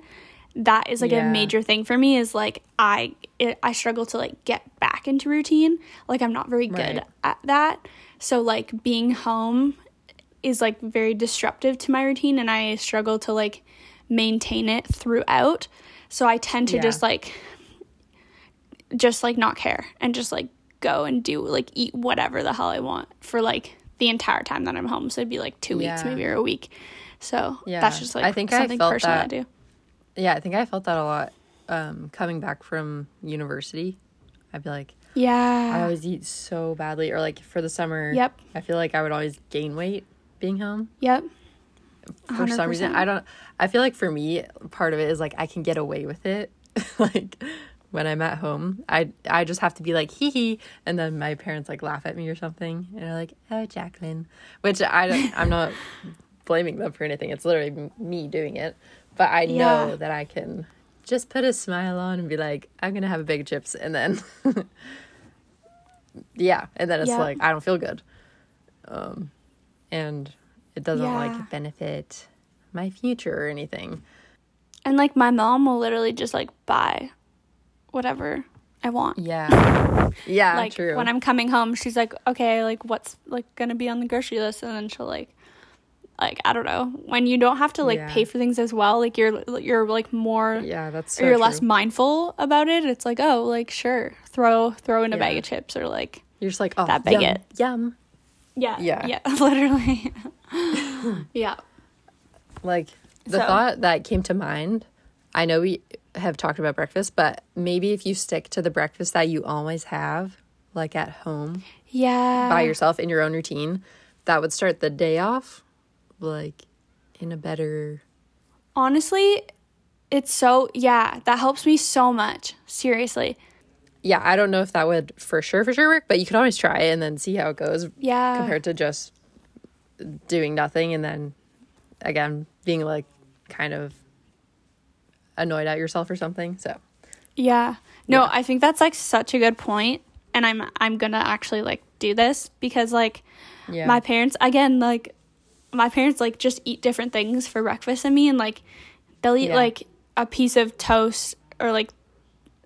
that 0.54 0.88
is 0.88 1.00
like 1.02 1.10
Yeah. 1.10 1.28
a 1.28 1.32
major 1.32 1.62
thing 1.62 1.82
for 1.84 1.98
me 1.98 2.16
is 2.16 2.32
like 2.32 2.62
i 2.78 3.16
it, 3.40 3.58
i 3.60 3.72
struggle 3.72 4.06
to 4.06 4.18
like 4.18 4.44
get 4.44 4.62
back 4.78 5.08
into 5.08 5.28
routine 5.28 5.78
like 6.06 6.22
i'm 6.22 6.32
not 6.32 6.48
very 6.48 6.68
good 6.68 6.98
Right. 6.98 7.04
at 7.24 7.38
that 7.42 7.88
so 8.20 8.40
like 8.40 8.84
being 8.84 9.10
home 9.10 9.74
is 10.42 10.60
like 10.60 10.80
very 10.80 11.14
disruptive 11.14 11.78
to 11.78 11.90
my 11.90 12.02
routine 12.02 12.38
and 12.38 12.50
i 12.50 12.74
struggle 12.74 13.18
to 13.18 13.32
like 13.32 13.62
maintain 14.08 14.68
it 14.68 14.86
throughout 14.86 15.68
so 16.08 16.26
i 16.26 16.36
tend 16.38 16.68
to 16.68 16.76
Yeah. 16.76 16.82
just 16.82 17.02
like 17.02 17.32
just 18.94 19.22
like 19.22 19.38
not 19.38 19.56
care 19.56 19.86
and 20.00 20.14
just 20.14 20.32
like 20.32 20.48
go 20.80 21.04
and 21.04 21.22
do 21.24 21.40
like 21.40 21.70
eat 21.74 21.94
whatever 21.94 22.42
the 22.42 22.52
hell 22.52 22.66
I 22.68 22.80
want 22.80 23.08
for 23.20 23.40
like 23.40 23.76
the 23.98 24.08
entire 24.08 24.42
time 24.42 24.64
that 24.64 24.76
I'm 24.76 24.86
home. 24.86 25.10
So 25.10 25.20
it'd 25.20 25.30
be 25.30 25.38
like 25.38 25.58
two 25.60 25.78
weeks 25.78 26.02
Yeah. 26.02 26.08
maybe 26.10 26.24
or 26.26 26.34
a 26.34 26.42
week. 26.42 26.70
So 27.20 27.56
Yeah. 27.66 27.80
that's 27.80 27.98
just 28.00 28.14
like 28.14 28.24
I 28.24 28.32
think 28.32 28.52
I 28.52 28.58
something 28.58 28.78
felt 28.78 28.92
personal 28.92 29.18
I 29.20 29.26
do. 29.28 29.46
Yeah, 30.16 30.34
I 30.34 30.40
think 30.40 30.54
I 30.56 30.66
felt 30.66 30.84
that 30.84 30.98
a 30.98 31.04
lot 31.04 31.32
um, 31.68 32.10
coming 32.12 32.40
back 32.40 32.62
from 32.64 33.06
university. 33.22 33.96
I'd 34.52 34.62
be 34.64 34.68
like, 34.70 34.92
yeah, 35.14 35.72
I 35.74 35.82
always 35.82 36.04
eat 36.04 36.24
so 36.26 36.74
badly, 36.74 37.12
or 37.12 37.20
like 37.20 37.38
for 37.40 37.62
the 37.62 37.70
summer. 37.70 38.12
Yep. 38.12 38.38
I 38.54 38.60
feel 38.60 38.76
like 38.76 38.94
I 38.94 39.02
would 39.02 39.12
always 39.12 39.38
gain 39.50 39.74
weight 39.76 40.04
being 40.42 40.58
home 40.58 40.90
Yep. 41.00 41.24
for 42.36 42.46
some 42.48 42.68
reason. 42.68 42.94
I 42.94 43.04
don't. 43.06 43.24
I 43.58 43.68
feel 43.68 43.80
like 43.80 43.94
for 43.94 44.10
me, 44.10 44.44
part 44.70 44.92
of 44.92 44.98
it 45.00 45.08
is 45.08 45.20
like 45.20 45.34
I 45.38 45.46
can 45.46 45.62
get 45.62 45.78
away 45.78 46.04
with 46.04 46.26
it. 46.26 46.50
like 46.98 47.42
when 47.92 48.06
I'm 48.06 48.20
at 48.20 48.38
home, 48.38 48.82
I 48.88 49.10
I 49.28 49.44
just 49.44 49.60
have 49.60 49.74
to 49.74 49.82
be 49.82 49.94
like 49.94 50.10
hee 50.10 50.30
hee, 50.30 50.58
and 50.84 50.98
then 50.98 51.18
my 51.18 51.36
parents 51.36 51.68
like 51.68 51.80
laugh 51.82 52.04
at 52.04 52.16
me 52.16 52.28
or 52.28 52.34
something, 52.34 52.88
and 52.92 53.02
they're 53.02 53.14
like, 53.14 53.34
"Oh, 53.50 53.64
Jacqueline," 53.66 54.26
which 54.62 54.82
I 54.82 55.06
don't. 55.06 55.38
I'm 55.38 55.48
not 55.48 55.72
blaming 56.44 56.76
them 56.78 56.90
for 56.92 57.04
anything. 57.04 57.30
It's 57.30 57.44
literally 57.44 57.68
m- 57.70 57.90
me 57.98 58.26
doing 58.26 58.56
it, 58.56 58.76
but 59.16 59.30
I 59.30 59.44
know 59.46 59.94
that 59.96 60.10
I 60.10 60.24
can 60.24 60.66
just 61.04 61.28
put 61.28 61.44
a 61.44 61.52
smile 61.52 61.98
on 61.98 62.18
and 62.18 62.28
be 62.28 62.36
like, 62.36 62.68
"I'm 62.82 62.94
gonna 62.94 63.06
have 63.08 63.20
a 63.20 63.24
bag 63.24 63.40
of 63.40 63.46
chips," 63.46 63.74
and 63.76 63.94
then. 63.94 64.20
yeah, 66.34 66.66
and 66.76 66.90
then 66.90 67.00
it's 67.00 67.10
Yeah. 67.10 67.18
like 67.18 67.38
I 67.40 67.50
don't 67.52 67.62
feel 67.62 67.78
good, 67.78 68.02
um, 68.88 69.30
and 69.92 70.32
it 70.74 70.82
doesn't 70.82 71.06
Yeah. 71.06 71.14
like 71.14 71.50
benefit 71.50 72.26
my 72.72 72.90
future 72.90 73.44
or 73.44 73.48
anything. 73.48 74.02
And 74.84 74.96
like 74.96 75.14
my 75.14 75.30
mom 75.30 75.66
will 75.66 75.78
literally 75.78 76.12
just 76.12 76.34
like 76.34 76.50
buy 76.66 77.10
whatever 77.92 78.44
I 78.82 78.90
want. 78.90 79.18
Yeah. 79.18 80.08
Yeah, 80.26 80.56
like 80.56 80.74
true. 80.74 80.94
when 80.96 81.08
I'm 81.08 81.20
coming 81.20 81.48
home, 81.48 81.74
she's 81.74 81.96
like, 81.96 82.12
okay, 82.26 82.64
like 82.64 82.84
what's 82.84 83.16
like 83.26 83.46
gonna 83.54 83.74
be 83.74 83.88
on 83.88 84.00
the 84.00 84.06
grocery 84.06 84.40
list, 84.40 84.62
and 84.62 84.70
then 84.72 84.88
she'll 84.90 85.06
like, 85.06 85.30
like 86.20 86.38
I 86.44 86.52
don't 86.52 86.66
know, 86.66 86.86
when 87.06 87.26
you 87.26 87.38
don't 87.38 87.56
have 87.56 87.72
to 87.74 87.84
like 87.84 87.98
Yeah. 87.98 88.12
pay 88.12 88.24
for 88.26 88.36
things 88.36 88.58
as 88.58 88.74
well, 88.74 88.98
like 88.98 89.16
you're 89.16 89.42
you're 89.58 89.88
like 89.88 90.12
more 90.12 90.60
yeah, 90.62 90.90
that's 90.90 91.16
or 91.16 91.20
so 91.20 91.24
you're 91.24 91.34
true. 91.36 91.42
less 91.42 91.62
mindful 91.62 92.34
about 92.36 92.68
it. 92.68 92.84
It's 92.84 93.06
like, 93.06 93.20
oh, 93.20 93.44
like 93.44 93.70
sure, 93.70 94.12
throw 94.28 94.72
throw 94.72 95.02
in 95.02 95.14
a 95.14 95.16
bag 95.16 95.38
of 95.38 95.44
chips 95.44 95.76
or 95.76 95.88
like 95.88 96.22
You're 96.40 96.50
just 96.50 96.60
like, 96.60 96.74
oh, 96.76 96.84
that 96.86 97.06
yum, 97.10 97.22
baguette. 97.22 97.40
Yum. 97.58 97.96
Yeah, 98.54 98.78
Yeah. 98.80 99.06
yeah, 99.06 99.20
literally, 99.40 100.12
yeah, 101.34 101.56
Like 102.62 102.88
the 103.24 103.38
So- 103.38 103.46
thought 103.46 103.80
that 103.80 104.04
came 104.04 104.22
to 104.24 104.34
mind. 104.34 104.86
I 105.34 105.44
know 105.46 105.60
we 105.62 105.80
have 106.14 106.36
talked 106.36 106.58
about 106.58 106.76
breakfast, 106.76 107.16
but 107.16 107.42
maybe 107.56 107.92
if 107.92 108.04
you 108.04 108.14
stick 108.14 108.48
to 108.50 108.60
the 108.60 108.70
breakfast 108.70 109.14
that 109.14 109.28
you 109.28 109.42
always 109.44 109.84
have, 109.84 110.36
like 110.74 110.94
at 110.94 111.08
home 111.10 111.62
yeah, 111.88 112.48
by 112.50 112.62
yourself 112.62 112.98
in 113.00 113.08
your 113.08 113.20
own 113.22 113.32
routine, 113.32 113.82
that 114.26 114.40
would 114.42 114.52
start 114.52 114.80
the 114.80 114.90
day 114.90 115.18
off 115.18 115.62
like 116.20 116.66
in 117.18 117.32
a 117.32 117.36
better. 117.36 118.02
Honestly, 118.76 119.42
it's 120.10 120.32
so 120.32 120.68
yeah, 120.74 121.20
that 121.24 121.38
helps 121.38 121.64
me 121.64 121.76
so 121.78 122.12
much. 122.12 122.54
Seriously, 122.66 123.38
yeah, 124.02 124.20
I 124.22 124.34
don't 124.36 124.50
know 124.50 124.60
if 124.62 124.72
that 124.72 124.86
would 124.86 125.12
for 125.16 125.40
sure 125.42 125.64
for 125.64 125.72
sure 125.72 125.88
work, 125.88 126.04
but 126.08 126.18
you 126.18 126.26
can 126.26 126.36
always 126.36 126.56
try 126.56 126.78
it 126.80 126.92
and 126.92 127.00
then 127.02 127.18
see 127.18 127.36
how 127.36 127.50
it 127.50 127.56
goes 127.56 127.88
Yeah. 127.98 128.36
compared 128.36 128.64
to 128.64 128.74
just 128.74 129.12
doing 130.26 130.54
nothing 130.54 130.92
and 130.94 131.04
then 131.04 131.34
again 132.00 132.46
being 132.64 132.80
like 132.80 133.04
kind 133.48 133.72
of 133.72 133.92
annoyed 135.36 135.66
at 135.66 135.78
yourself 135.78 136.10
or 136.10 136.16
something. 136.16 136.58
So 136.58 136.78
Yeah. 137.36 137.76
No, 138.08 138.22
Yeah. 138.22 138.28
I 138.32 138.42
think 138.42 138.60
that's 138.60 138.80
like 138.80 138.94
such 138.94 139.34
a 139.34 139.38
good 139.38 139.56
point 139.58 140.02
and 140.34 140.44
I'm 140.44 140.62
I'm 140.80 140.98
going 140.98 141.12
to 141.12 141.18
actually 141.26 141.62
like 141.62 141.82
do 141.98 142.14
this 142.14 142.50
because 142.60 142.92
like 142.92 143.22
yeah, 143.70 143.86
my 143.86 144.00
parents 144.00 144.36
again 144.40 144.80
like 144.80 145.14
my 145.72 145.88
parents 145.88 146.20
like 146.20 146.38
just 146.38 146.60
eat 146.64 146.82
different 146.82 147.12
things 147.12 147.46
for 147.46 147.62
breakfast 147.62 148.02
than 148.02 148.14
me 148.14 148.28
and 148.28 148.36
like 148.38 148.62
they'll 149.22 149.36
eat 149.36 149.48
Yeah. 149.50 149.56
like 149.56 149.84
a 150.16 150.26
piece 150.26 150.56
of 150.56 150.76
toast 150.76 151.36
or 151.60 151.70
like 151.72 151.90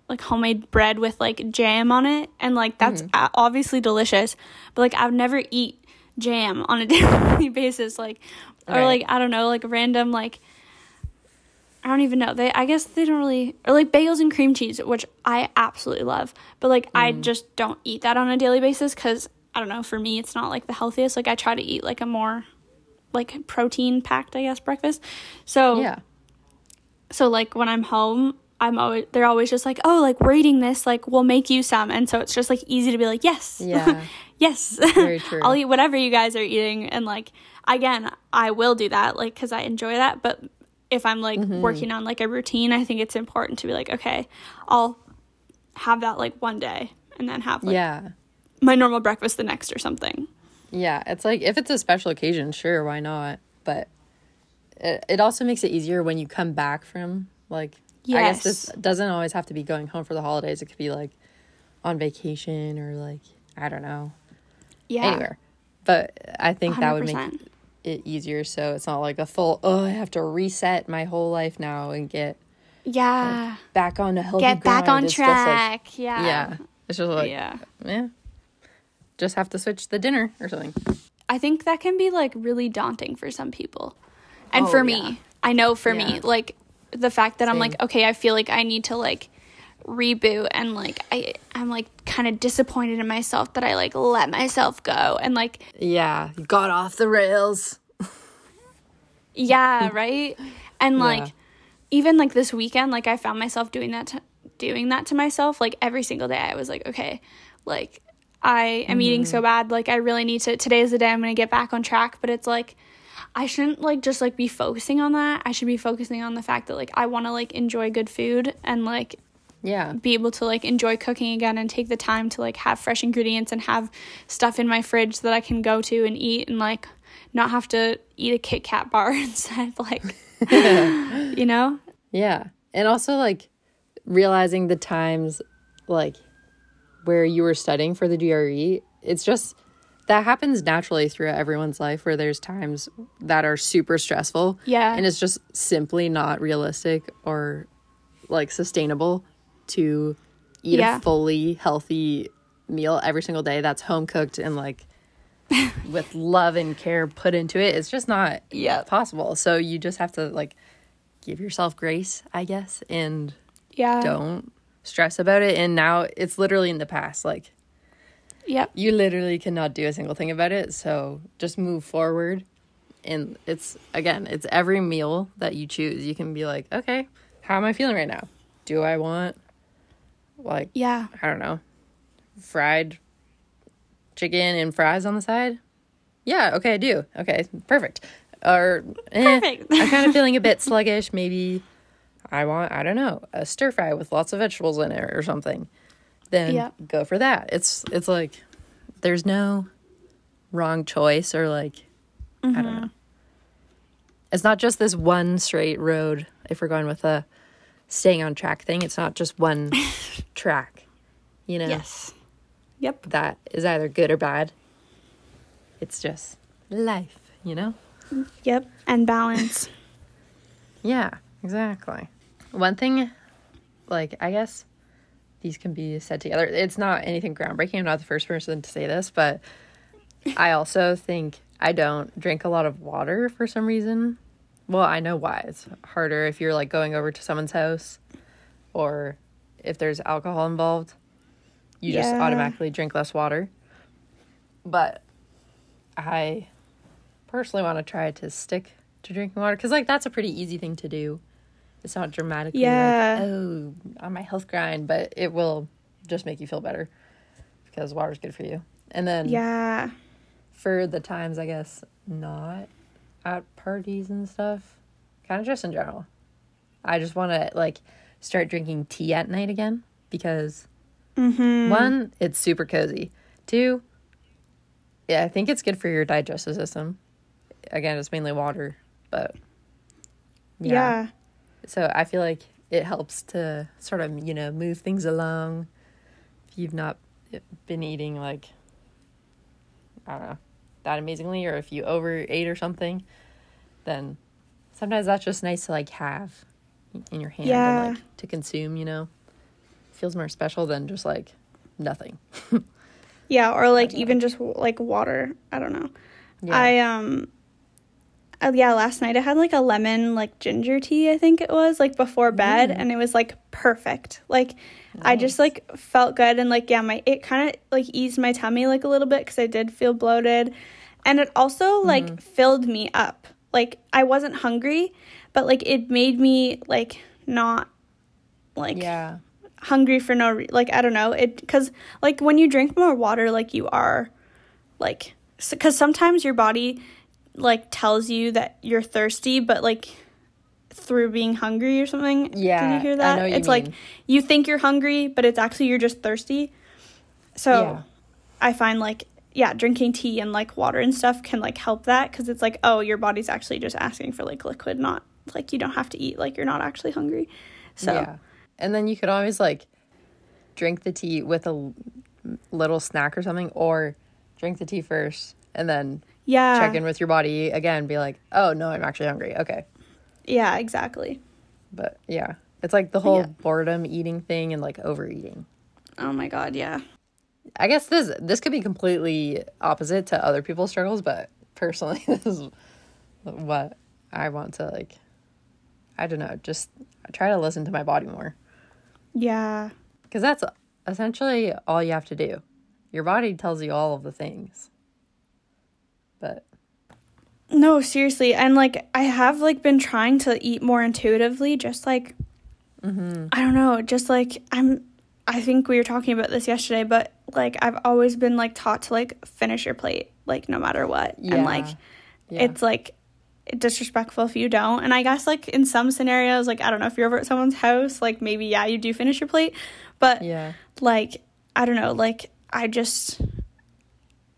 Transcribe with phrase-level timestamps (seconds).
[0.09, 3.25] like homemade bread with like jam on it and like that's Mm-hmm.
[3.33, 4.35] obviously delicious
[4.73, 5.83] but like I would never eat
[6.17, 8.19] jam on a daily basis like
[8.67, 8.83] or Right.
[8.83, 10.39] like I don't know like random like
[11.83, 12.33] I don't even know.
[12.33, 16.03] They I guess they don't really or like bagels and cream cheese, which I absolutely
[16.03, 16.33] love.
[16.59, 17.21] But like I Mm.
[17.21, 20.35] just don't eat that on a daily basis cuz I don't know, for me it's
[20.35, 21.15] not like the healthiest.
[21.15, 22.43] Like I try to eat like a more
[23.13, 25.01] like protein packed, I guess, breakfast.
[25.45, 25.99] So yeah,
[27.11, 30.59] so like when I'm home, I'm always they're always just like, "Oh, like we're eating
[30.61, 33.23] this, like we'll make you some." And so it's just like easy to be like,
[33.23, 34.03] "Yes." Yeah.
[34.39, 34.79] yes.
[34.95, 35.41] Very true.
[35.43, 37.31] I'll eat whatever you guys are eating and like
[37.67, 40.41] again, I will do that like cuz I enjoy that, but
[40.89, 41.61] if I'm like Mm-hmm.
[41.61, 44.27] working on like a routine, I think it's important to be like, "Okay,
[44.67, 44.97] I'll
[45.75, 48.09] have that like one day and then have like yeah,
[48.61, 50.27] my normal breakfast the next or something."
[50.71, 51.03] yeah.
[51.05, 53.39] It's like if it's a special occasion, sure, why not?
[53.63, 53.87] But
[54.77, 57.75] it it also makes it easier when you come back from like.
[58.09, 60.61] I guess this doesn't always have to be going home for the holidays.
[60.61, 61.11] It could be like
[61.83, 63.19] on vacation or like
[63.57, 64.11] I don't know
[64.87, 65.07] Yeah.
[65.07, 65.37] anywhere.
[65.85, 67.39] But I think that would make
[67.83, 71.31] it easier so it's not like a full oh I have to reset my whole
[71.31, 72.35] life now and get
[72.83, 73.55] Yeah.
[73.73, 75.97] back on a healthy Get back on It's just like- track.
[75.97, 76.25] yeah.
[76.25, 76.57] yeah.
[76.89, 77.57] It's just like yeah.
[77.85, 78.07] yeah.
[79.17, 80.73] Just have to switch the dinner or something.
[81.29, 83.95] I think that can be like really daunting for some people.
[84.53, 84.83] And Oh, for yeah.
[85.11, 86.07] me, I know for Yeah.
[86.13, 86.55] me, like
[86.91, 89.29] the fact that I'm like, okay, I feel like I need to like
[89.85, 94.29] reboot and like I I'm like kind of disappointed in myself that I like let
[94.29, 97.79] myself go and like Yeah, got off the rails.
[99.33, 100.37] yeah, right?
[100.79, 101.31] And like Yeah.
[101.91, 104.21] even like this weekend like I found myself doing that to,
[104.57, 107.21] doing that to myself like every single day I was like, okay,
[107.65, 108.01] like
[108.41, 109.31] I am eating Mm-hmm.
[109.31, 111.49] so bad, like I really need to today is the day I'm going to get
[111.49, 112.75] back on track, but it's like
[113.37, 115.43] I shouldn't like just like be focusing on that.
[115.45, 118.09] I should be focusing on the fact that like I want to like enjoy good
[118.09, 119.15] food and like
[119.61, 119.93] Yeah.
[119.93, 123.03] be able to like enjoy cooking again and take the time to like have fresh
[123.03, 123.91] ingredients and have
[124.25, 126.87] stuff in my fridge that I can go to and eat and like
[127.31, 130.03] not have to eat a Kit Kat bar instead like
[131.37, 131.77] you know?
[132.11, 132.45] Yeah.
[132.73, 133.49] And also like
[134.05, 135.43] realizing the times
[135.87, 136.15] like
[137.05, 139.55] where you were studying for the GRE, it's just
[140.07, 142.89] that happens naturally throughout everyone's life where there's times
[143.21, 144.59] that are super stressful.
[144.65, 144.95] Yeah.
[144.95, 147.67] And it's just simply not realistic or
[148.29, 149.23] like sustainable
[149.67, 150.15] to
[150.63, 150.97] eat Yeah.
[150.97, 152.29] a fully healthy
[152.69, 154.85] meal every single day that's home cooked and like
[155.89, 157.75] with love and care put into it.
[157.75, 158.87] It's just not Yep.
[158.87, 159.35] possible.
[159.35, 160.55] So you just have to like
[161.21, 163.33] give yourself grace, I guess, and
[163.71, 164.01] Yeah.
[164.01, 164.51] don't
[164.83, 165.57] stress about it.
[165.57, 167.23] And now it's literally in the past.
[167.25, 167.51] Like
[168.47, 168.71] Yep.
[168.75, 170.73] you literally cannot do a single thing about it.
[170.73, 172.43] So just move forward.
[173.03, 176.05] And it's again, it's every meal that you choose.
[176.05, 177.07] You can be like, okay,
[177.41, 178.27] how am I feeling right now?
[178.65, 179.35] Do I want
[180.37, 181.07] like Yeah.
[181.21, 181.59] I don't know,
[182.39, 182.97] fried
[184.15, 185.59] chicken and fries on the side?
[186.25, 187.05] Yeah, okay, I do.
[187.17, 188.03] Okay, perfect.
[188.45, 189.67] Or eh, Perfect.
[189.71, 191.13] I'm kind of feeling a bit sluggish.
[191.13, 191.63] Maybe
[192.29, 195.23] I want, I don't know, a stir fry with lots of vegetables in it or
[195.23, 195.67] something.
[196.29, 196.73] Then Yep.
[196.87, 197.49] go for that.
[197.51, 198.43] It's it's like
[199.01, 199.67] there's no
[200.51, 201.75] wrong choice or like
[202.43, 202.81] I don't mm-hmm.
[202.81, 202.89] know.
[204.31, 206.27] It's not just this one straight road.
[206.49, 207.25] If we're going with a
[207.87, 209.71] staying on track thing, it's not just one
[210.35, 210.85] track.
[211.45, 212.13] You know, Yes.
[212.79, 213.07] Yep.
[213.07, 214.51] that is either good or bad.
[215.79, 216.37] It's just
[216.69, 217.73] life, you know?
[218.43, 218.69] Yep.
[218.85, 219.69] And balance.
[220.83, 221.09] Yeah,
[221.43, 222.07] exactly.
[222.51, 223.11] One thing,
[223.89, 224.63] like, I guess
[225.41, 226.45] these can be said together.
[226.45, 227.79] It's not anything groundbreaking.
[227.79, 229.41] I'm not the first person to say this, but
[230.35, 234.17] I also think I don't drink a lot of water for some reason.
[234.67, 235.45] Well, I know why.
[235.47, 237.99] It's harder if you're like going over to someone's house
[238.73, 239.17] or
[239.63, 240.93] if there's alcohol involved.
[241.79, 243.49] You just automatically drink less water.
[244.65, 245.01] But
[245.95, 246.47] I
[247.27, 248.73] personally want to try to stick
[249.03, 251.19] to drinking water because, like, that's a pretty easy thing to do.
[251.83, 253.15] It's not dramatically Yeah.
[253.17, 255.67] like, oh, on my health grind, but it will
[256.07, 256.89] just make you feel better
[257.65, 258.61] because water's good for you.
[258.91, 259.91] And then Yeah.
[260.53, 262.67] for the times, I guess, not
[263.23, 264.77] at parties and stuff,
[265.27, 266.05] kind of just in general.
[266.83, 267.79] I just want to, like,
[268.21, 270.67] start drinking tea at night again because
[271.15, 271.69] Mm-hmm.
[271.71, 273.11] One, it's super cozy.
[273.47, 273.81] Two,
[275.07, 276.99] yeah, I think it's good for your digestive system.
[277.71, 278.77] Again, it's mainly water,
[279.09, 279.35] but
[280.59, 281.07] Yeah.
[281.67, 285.67] So I feel like it helps to sort of, you know, move things along.
[286.49, 286.97] If you've not
[287.67, 288.47] been eating like
[290.07, 290.37] I don't know,
[290.83, 293.03] that amazingly or if you overate or something,
[293.83, 294.17] then
[294.73, 296.45] sometimes that's just nice to like have
[297.11, 297.81] in your hand Yeah.
[297.83, 299.07] and like to consume, you know.
[299.91, 301.33] Feels more special than just like
[301.77, 302.17] nothing.
[303.29, 305.35] Yeah, or like even just like water.
[305.51, 305.89] I don't know.
[306.41, 306.55] Yeah.
[306.55, 307.27] I um
[308.39, 311.49] uh, yeah, last night I had like a lemon like ginger tea, I think it
[311.49, 314.21] was, like before bed and it was like perfect.
[314.27, 314.51] Like
[315.01, 318.33] I just like felt good and like yeah, my it kind of like eased my
[318.33, 320.53] tummy like a little bit cuz I did feel bloated.
[321.05, 323.27] And it also like filled me up.
[323.53, 324.93] Like I wasn't hungry,
[325.33, 327.69] but like it made me like not
[328.55, 329.17] like yeah.
[329.61, 331.71] hungry for no re- like I don't know it because
[332.01, 334.09] like when you drink more water like you are
[334.79, 335.15] like
[335.49, 336.81] because sometimes your body
[337.37, 339.87] like tells you that you're thirsty but like
[340.69, 342.67] through being hungry or something Yeah.
[342.67, 343.67] did you hear that know what you it's like
[344.07, 346.51] you think you're hungry but it's actually you're just thirsty
[347.35, 347.81] so Yeah.
[348.41, 352.11] I find like yeah drinking tea and like water and stuff can like help that
[352.11, 355.03] because it's like oh your body's actually just asking for like liquid not
[355.35, 357.29] like you don't have to eat like you're not actually hungry
[357.75, 358.15] so Yeah.
[358.59, 359.67] And then you could always like
[360.55, 361.71] drink the tea with a
[362.51, 363.95] little snack or something or
[364.39, 368.19] drink the tea first and then yeah check in with your body again be like,
[368.31, 369.65] "Oh, no, I'm actually hungry." Okay.
[370.25, 371.19] yeah exactly
[371.73, 373.25] But yeah, it's like the whole Yeah.
[373.41, 375.45] boredom eating thing and like overeating.
[375.97, 376.79] Oh my god, yeah.
[377.59, 382.25] I guess this this could be completely opposite to other people's struggles, but personally, this
[382.25, 382.49] is
[383.23, 383.77] what
[384.13, 384.95] I want to like.
[385.97, 386.69] I don't know, just
[387.13, 388.35] try to listen to my body more
[389.13, 389.69] Yeah.
[390.03, 390.43] because that's
[390.87, 392.41] essentially all you have to do.
[392.91, 394.69] Your body tells you all of the things,
[396.19, 396.45] but
[397.49, 398.33] No, seriously.
[398.33, 402.15] And like I have like been trying to eat more intuitively, just like
[402.81, 403.27] Mm-hmm.
[403.31, 404.83] I don't know, just like I'm
[405.27, 408.83] I think we were talking about this yesterday, but like I've always been like taught
[408.83, 411.15] to like finish your plate, like no matter what.
[411.19, 411.35] Yeah.
[411.35, 411.65] And like
[412.29, 412.95] yeah, it's like
[413.57, 414.83] disrespectful if you don't.
[414.83, 417.25] And I guess like in some scenarios, like I don't know if you're over at
[417.25, 419.53] someone's house, like maybe yeah, you do finish your plate.
[419.99, 421.23] But yeah, like
[421.55, 423.19] I don't know, like I just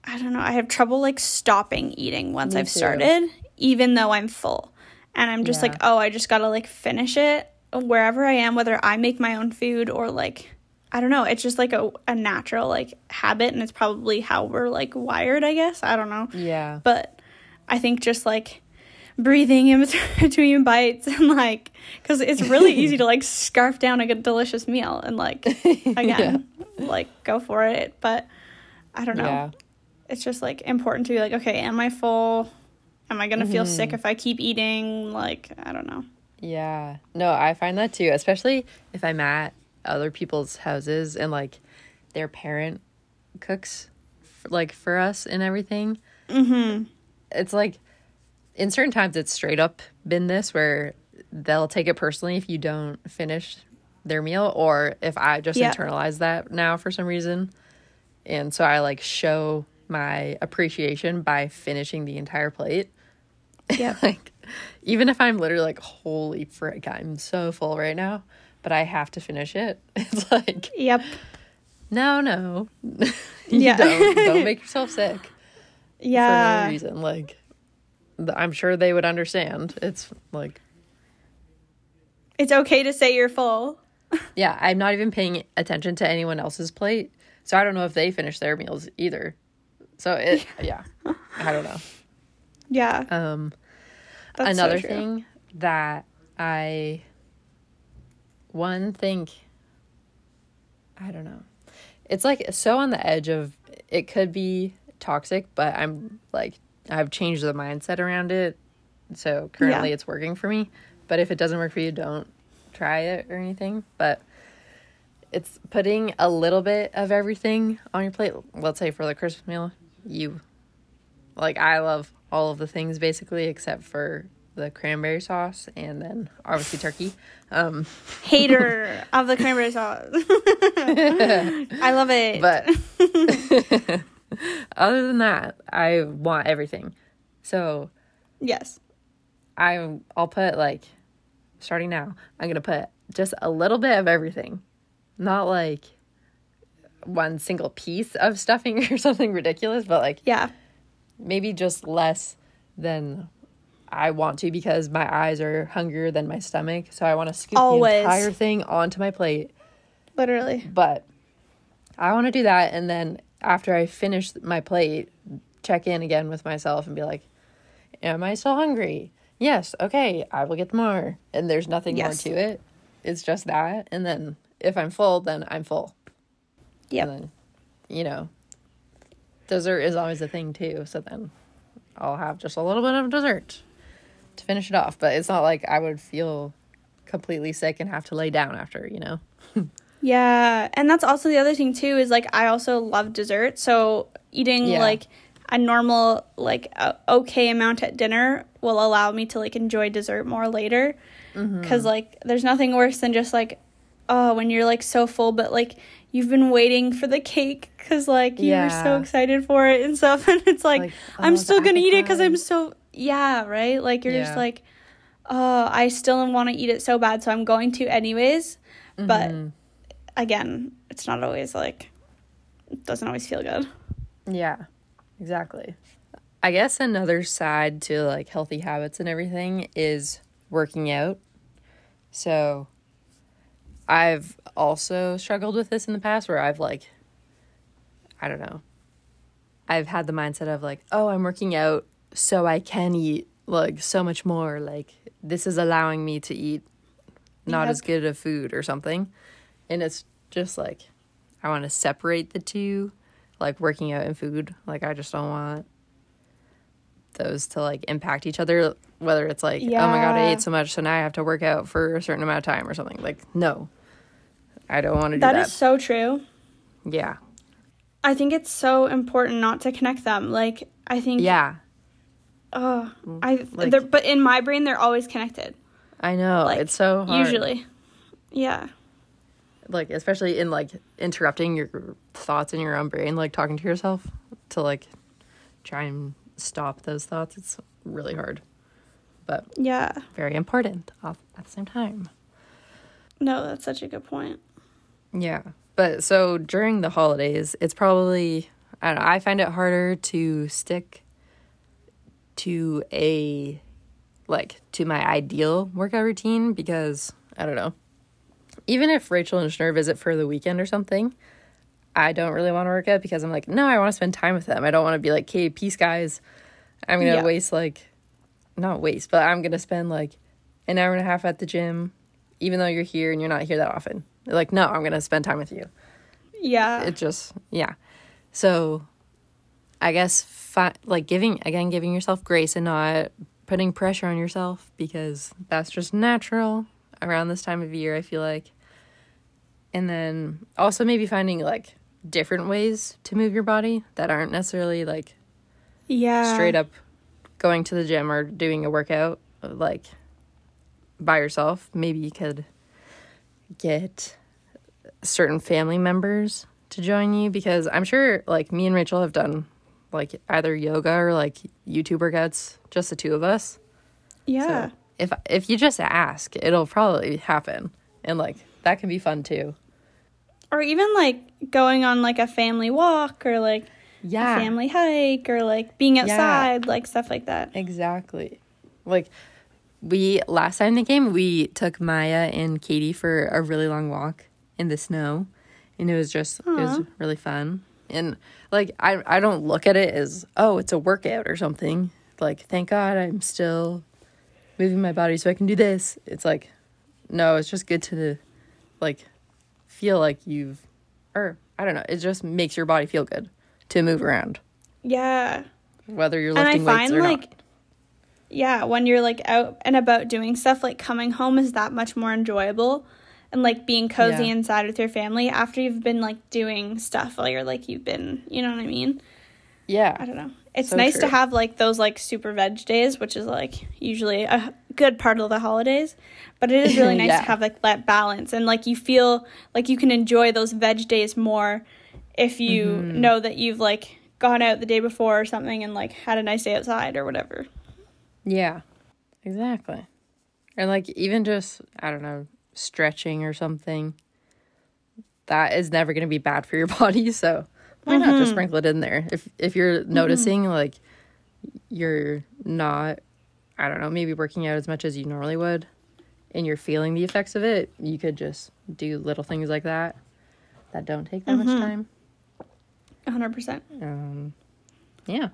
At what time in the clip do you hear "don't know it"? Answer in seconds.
401.65-401.98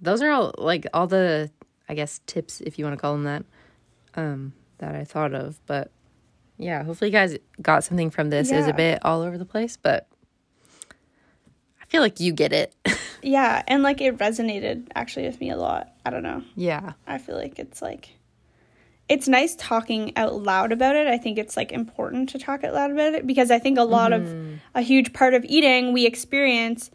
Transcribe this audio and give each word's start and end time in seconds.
those 0.00 0.22
are 0.22 0.30
all 0.32 0.54
like 0.58 0.86
all 0.92 1.06
the 1.06 1.50
I 1.88 1.94
guess 1.94 2.20
tips 2.26 2.60
if 2.60 2.78
you 2.78 2.84
want 2.84 2.96
to 2.96 3.00
call 3.00 3.12
them 3.14 3.24
that. 3.24 3.44
Um, 4.14 4.52
that 4.78 4.94
I 4.94 5.04
thought 5.04 5.34
of, 5.34 5.58
but 5.66 5.90
yeah, 6.58 6.82
hopefully 6.84 7.10
you 7.10 7.12
guys 7.12 7.36
got 7.60 7.84
something 7.84 8.10
from 8.10 8.30
this. 8.30 8.48
Is 8.50 8.66
Yeah. 8.66 8.72
a 8.72 8.76
bit 8.76 8.98
all 9.04 9.22
over 9.22 9.36
the 9.38 9.44
place, 9.44 9.76
but 9.76 10.06
I 11.80 11.84
feel 11.88 12.00
like 12.02 12.20
you 12.20 12.32
get 12.32 12.52
it. 12.52 12.74
Yeah, 13.22 13.62
and 13.66 13.82
like 13.82 14.00
it 14.00 14.18
resonated 14.18 14.86
actually 14.94 15.26
with 15.26 15.40
me 15.40 15.50
a 15.50 15.56
lot. 15.56 15.88
I 16.04 16.10
don't 16.10 16.22
know. 16.22 16.44
yeah, 16.54 16.92
I 17.08 17.18
feel 17.18 17.34
like 17.34 17.58
it's 17.58 17.82
like 17.82 18.10
it's 19.08 19.26
nice 19.26 19.56
talking 19.56 20.16
out 20.16 20.34
loud 20.42 20.70
about 20.70 20.94
it. 20.94 21.08
I 21.08 21.18
think 21.18 21.36
it's 21.36 21.56
like 21.56 21.72
important 21.72 22.28
to 22.30 22.38
talk 22.38 22.62
out 22.62 22.72
loud 22.74 22.92
about 22.92 23.14
it 23.14 23.26
because 23.26 23.50
I 23.50 23.58
think 23.58 23.78
a 23.78 23.82
lot 23.84 24.12
of 24.12 24.32
a 24.76 24.80
huge 24.82 25.12
part 25.12 25.34
of 25.34 25.44
eating 25.46 25.92
we 25.92 26.06
experience 26.06 26.90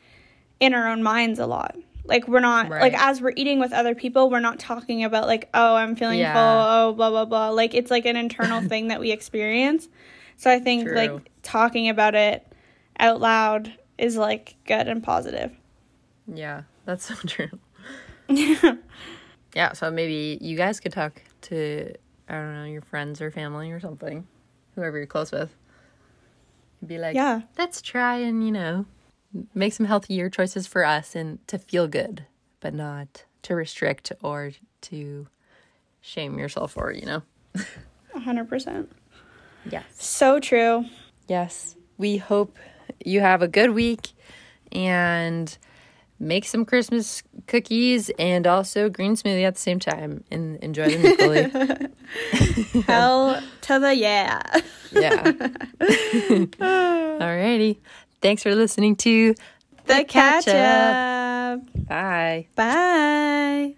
in 0.62 0.74
our 0.74 0.88
own 0.88 1.04
minds 1.04 1.38
a 1.38 1.48
lot. 1.48 1.76
Like 2.12 2.28
we're 2.28 2.42
not 2.42 2.68
Right. 2.70 2.82
like 2.82 2.94
as 2.94 3.22
we're 3.22 3.32
eating 3.38 3.58
with 3.60 3.72
other 3.72 3.96
people, 3.96 4.30
we're 4.30 4.42
not 4.42 4.60
talking 4.60 5.04
about 5.06 5.28
like, 5.28 5.50
oh, 5.54 5.76
I'm 5.76 5.96
feeling 5.96 6.20
Yeah. 6.20 6.34
full, 6.34 6.92
oh, 6.92 6.94
blah 6.94 7.10
blah 7.10 7.24
blah. 7.26 7.50
Like 7.52 7.74
it's 7.74 7.90
like 7.90 8.06
an 8.06 8.18
internal 8.18 8.62
thing 8.70 8.90
that 8.90 9.00
we 9.00 9.12
experience. 9.12 9.88
So 10.36 10.52
I 10.52 10.60
think 10.60 10.88
True. 10.88 10.96
like 10.96 11.32
talking 11.42 11.88
about 11.88 12.14
it 12.16 12.46
out 13.00 13.22
loud 13.22 13.74
is 13.98 14.18
like 14.18 14.56
good 14.66 14.88
and 14.90 15.02
positive. 15.02 15.52
yeah, 16.28 16.64
that's 16.86 17.06
so 17.10 17.16
true. 17.26 17.50
yeah, 19.56 19.74
so 19.74 19.90
maybe 19.90 20.38
you 20.42 20.58
guys 20.58 20.80
could 20.80 20.92
talk 20.92 21.22
to 21.44 21.94
I 22.28 22.34
don't 22.34 22.56
know 22.56 22.66
your 22.66 22.82
friends 22.82 23.22
or 23.22 23.32
family 23.32 23.72
or 23.72 23.80
something, 23.80 24.28
whoever 24.76 24.98
you're 24.98 25.06
close 25.08 25.32
with. 25.32 25.56
Be 26.86 26.98
like, 26.98 27.16
Yeah. 27.16 27.42
let's 27.58 27.82
try 27.82 28.18
and 28.18 28.46
you 28.46 28.52
know 28.52 28.86
make 29.54 29.74
some 29.74 29.86
healthier 29.86 30.30
choices 30.30 30.68
for 30.68 30.86
us 30.86 31.16
and 31.16 31.46
to 31.48 31.58
feel 31.58 31.88
good, 31.88 32.26
but 32.60 32.74
not 32.74 33.26
to 33.44 33.56
restrict 33.56 34.12
or 34.22 34.52
to 34.82 35.28
shame 36.02 36.38
yourself 36.38 36.74
for. 36.74 36.92
You 36.92 37.06
know. 37.06 37.22
A 38.14 38.20
hundred 38.20 38.50
percent. 38.50 38.92
Yes. 39.70 39.86
So 39.94 40.40
true. 40.40 40.86
Yes. 41.28 41.76
We 41.98 42.18
hope 42.18 42.58
you 43.04 43.22
have 43.22 43.42
a 43.42 43.48
good 43.48 43.72
week 43.72 44.10
and 44.72 45.58
make 46.20 46.46
some 46.46 46.66
Christmas 46.66 47.24
cookies 47.48 48.12
and 48.20 48.46
also 48.46 48.90
green 48.90 49.16
smoothie 49.16 49.44
at 49.44 49.56
the 49.56 49.60
same 49.60 49.80
time 49.80 50.24
and 50.32 50.58
enjoy 50.58 50.88
them 50.88 51.06
equally. 51.06 52.82
Hell 52.84 53.42
to 53.62 53.80
the 53.80 53.96
yeah. 53.96 54.42
yeah. 54.92 55.24
Alrighty. 57.20 57.78
Thanks 58.22 58.44
for 58.44 58.54
listening 58.56 58.96
to 58.98 59.36
The 59.86 60.06
catch 60.06 60.46
Catch 60.46 61.60
up. 61.60 61.88
Bye. 61.88 62.48
Bye. 62.56 63.76